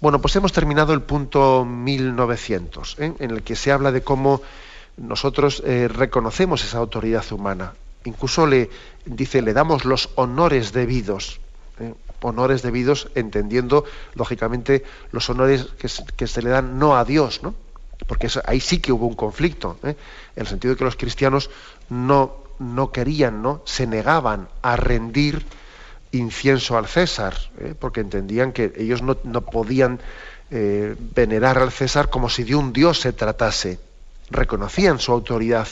Bueno, 0.00 0.20
pues 0.20 0.36
hemos 0.36 0.52
terminado 0.52 0.92
el 0.92 1.02
punto 1.02 1.64
1900, 1.64 2.96
¿eh? 2.98 3.14
en 3.18 3.30
el 3.30 3.42
que 3.42 3.56
se 3.56 3.72
habla 3.72 3.90
de 3.90 4.02
cómo 4.02 4.42
nosotros 4.96 5.62
eh, 5.64 5.88
reconocemos 5.88 6.62
esa 6.62 6.78
autoridad 6.78 7.24
humana. 7.32 7.72
Incluso 8.04 8.46
le 8.46 8.68
dice, 9.06 9.40
le 9.40 9.54
damos 9.54 9.84
los 9.84 10.10
honores 10.16 10.72
debidos. 10.72 11.40
¿eh? 11.80 11.94
Honores 12.20 12.62
debidos, 12.62 13.08
entendiendo, 13.14 13.84
lógicamente, 14.14 14.84
los 15.10 15.28
honores 15.30 15.68
que, 15.78 16.26
se 16.26 16.42
le 16.42 16.50
dan 16.50 16.78
no 16.78 16.96
a 16.96 17.04
Dios, 17.04 17.42
¿no? 17.42 17.54
Porque 18.06 18.28
ahí 18.46 18.60
sí 18.60 18.80
que 18.80 18.92
hubo 18.92 19.06
un 19.06 19.14
conflicto, 19.14 19.78
en 19.82 19.96
el 20.36 20.46
sentido 20.46 20.74
de 20.74 20.78
que 20.78 20.84
los 20.84 20.96
cristianos 20.96 21.50
no, 21.88 22.36
no 22.58 22.92
querían, 22.92 23.42
¿no? 23.42 23.62
Se 23.64 23.86
negaban 23.86 24.48
a 24.62 24.76
rendir 24.76 25.44
incienso 26.14 26.76
al 26.76 26.86
César, 26.86 27.34
¿eh? 27.58 27.74
porque 27.78 28.00
entendían 28.00 28.52
que 28.52 28.72
ellos 28.76 29.02
no, 29.02 29.16
podían 29.42 30.00
eh, 30.50 30.94
venerar 31.14 31.58
al 31.58 31.72
César 31.72 32.10
como 32.10 32.28
si 32.28 32.44
de 32.44 32.54
un 32.54 32.72
dios 32.72 33.00
se 33.00 33.12
tratase. 33.12 33.78
Reconocían 34.30 34.98
su 34.98 35.12
autoridad 35.12 35.68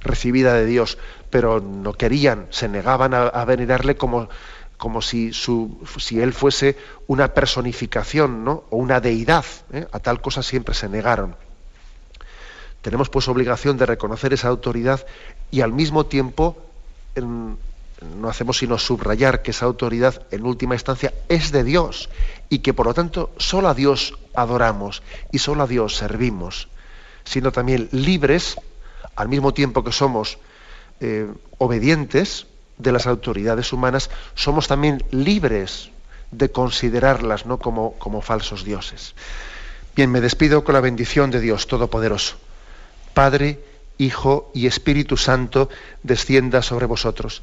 recibida 0.00 0.54
de 0.54 0.66
Dios, 0.66 0.98
pero 1.30 1.60
no 1.60 1.94
querían, 1.94 2.46
se 2.50 2.68
negaban 2.68 3.14
a, 3.14 3.44
venerarle 3.44 3.96
como, 3.96 4.28
como 4.76 5.02
si, 5.02 5.32
su, 5.32 5.80
si, 5.98 6.20
él 6.20 6.32
fuese 6.32 6.76
una 7.06 7.34
personificación 7.34 8.44
¿no? 8.44 8.64
o 8.70 8.76
una 8.76 9.00
deidad. 9.00 9.44
¿eh? 9.72 9.86
A 9.92 9.98
tal 9.98 10.20
cosa 10.20 10.42
siempre 10.42 10.74
se 10.74 10.88
negaron. 10.88 11.34
Tenemos 12.82 13.08
pues 13.08 13.26
obligación 13.26 13.76
de 13.78 13.86
reconocer 13.86 14.32
esa 14.32 14.48
autoridad 14.48 15.04
y 15.50 15.60
al 15.62 15.72
mismo 15.72 16.06
tiempo 16.06 16.56
no 18.00 18.28
hacemos 18.28 18.58
sino 18.58 18.78
subrayar 18.78 19.42
que 19.42 19.52
esa 19.52 19.66
autoridad 19.66 20.26
en 20.30 20.44
última 20.44 20.74
instancia 20.74 21.14
es 21.28 21.50
de 21.50 21.64
Dios 21.64 22.10
y 22.48 22.58
que 22.58 22.74
por 22.74 22.86
lo 22.86 22.94
tanto 22.94 23.30
solo 23.38 23.68
a 23.68 23.74
Dios 23.74 24.18
adoramos 24.34 25.02
y 25.32 25.38
solo 25.38 25.62
a 25.62 25.66
Dios 25.66 25.96
servimos, 25.96 26.68
siendo 27.24 27.52
también 27.52 27.88
libres, 27.92 28.56
al 29.14 29.28
mismo 29.28 29.54
tiempo 29.54 29.82
que 29.82 29.92
somos 29.92 30.38
eh, 31.00 31.26
obedientes 31.58 32.46
de 32.76 32.92
las 32.92 33.06
autoridades 33.06 33.72
humanas, 33.72 34.10
somos 34.34 34.68
también 34.68 35.02
libres 35.10 35.90
de 36.30 36.50
considerarlas 36.50 37.46
¿no? 37.46 37.58
como, 37.58 37.92
como 37.94 38.20
falsos 38.20 38.64
dioses. 38.64 39.14
Bien, 39.94 40.10
me 40.10 40.20
despido 40.20 40.64
con 40.64 40.74
la 40.74 40.80
bendición 40.80 41.30
de 41.30 41.40
Dios 41.40 41.66
Todopoderoso. 41.66 42.36
Padre, 43.14 43.60
Hijo 43.96 44.50
y 44.52 44.66
Espíritu 44.66 45.16
Santo, 45.16 45.70
descienda 46.02 46.60
sobre 46.60 46.84
vosotros 46.84 47.42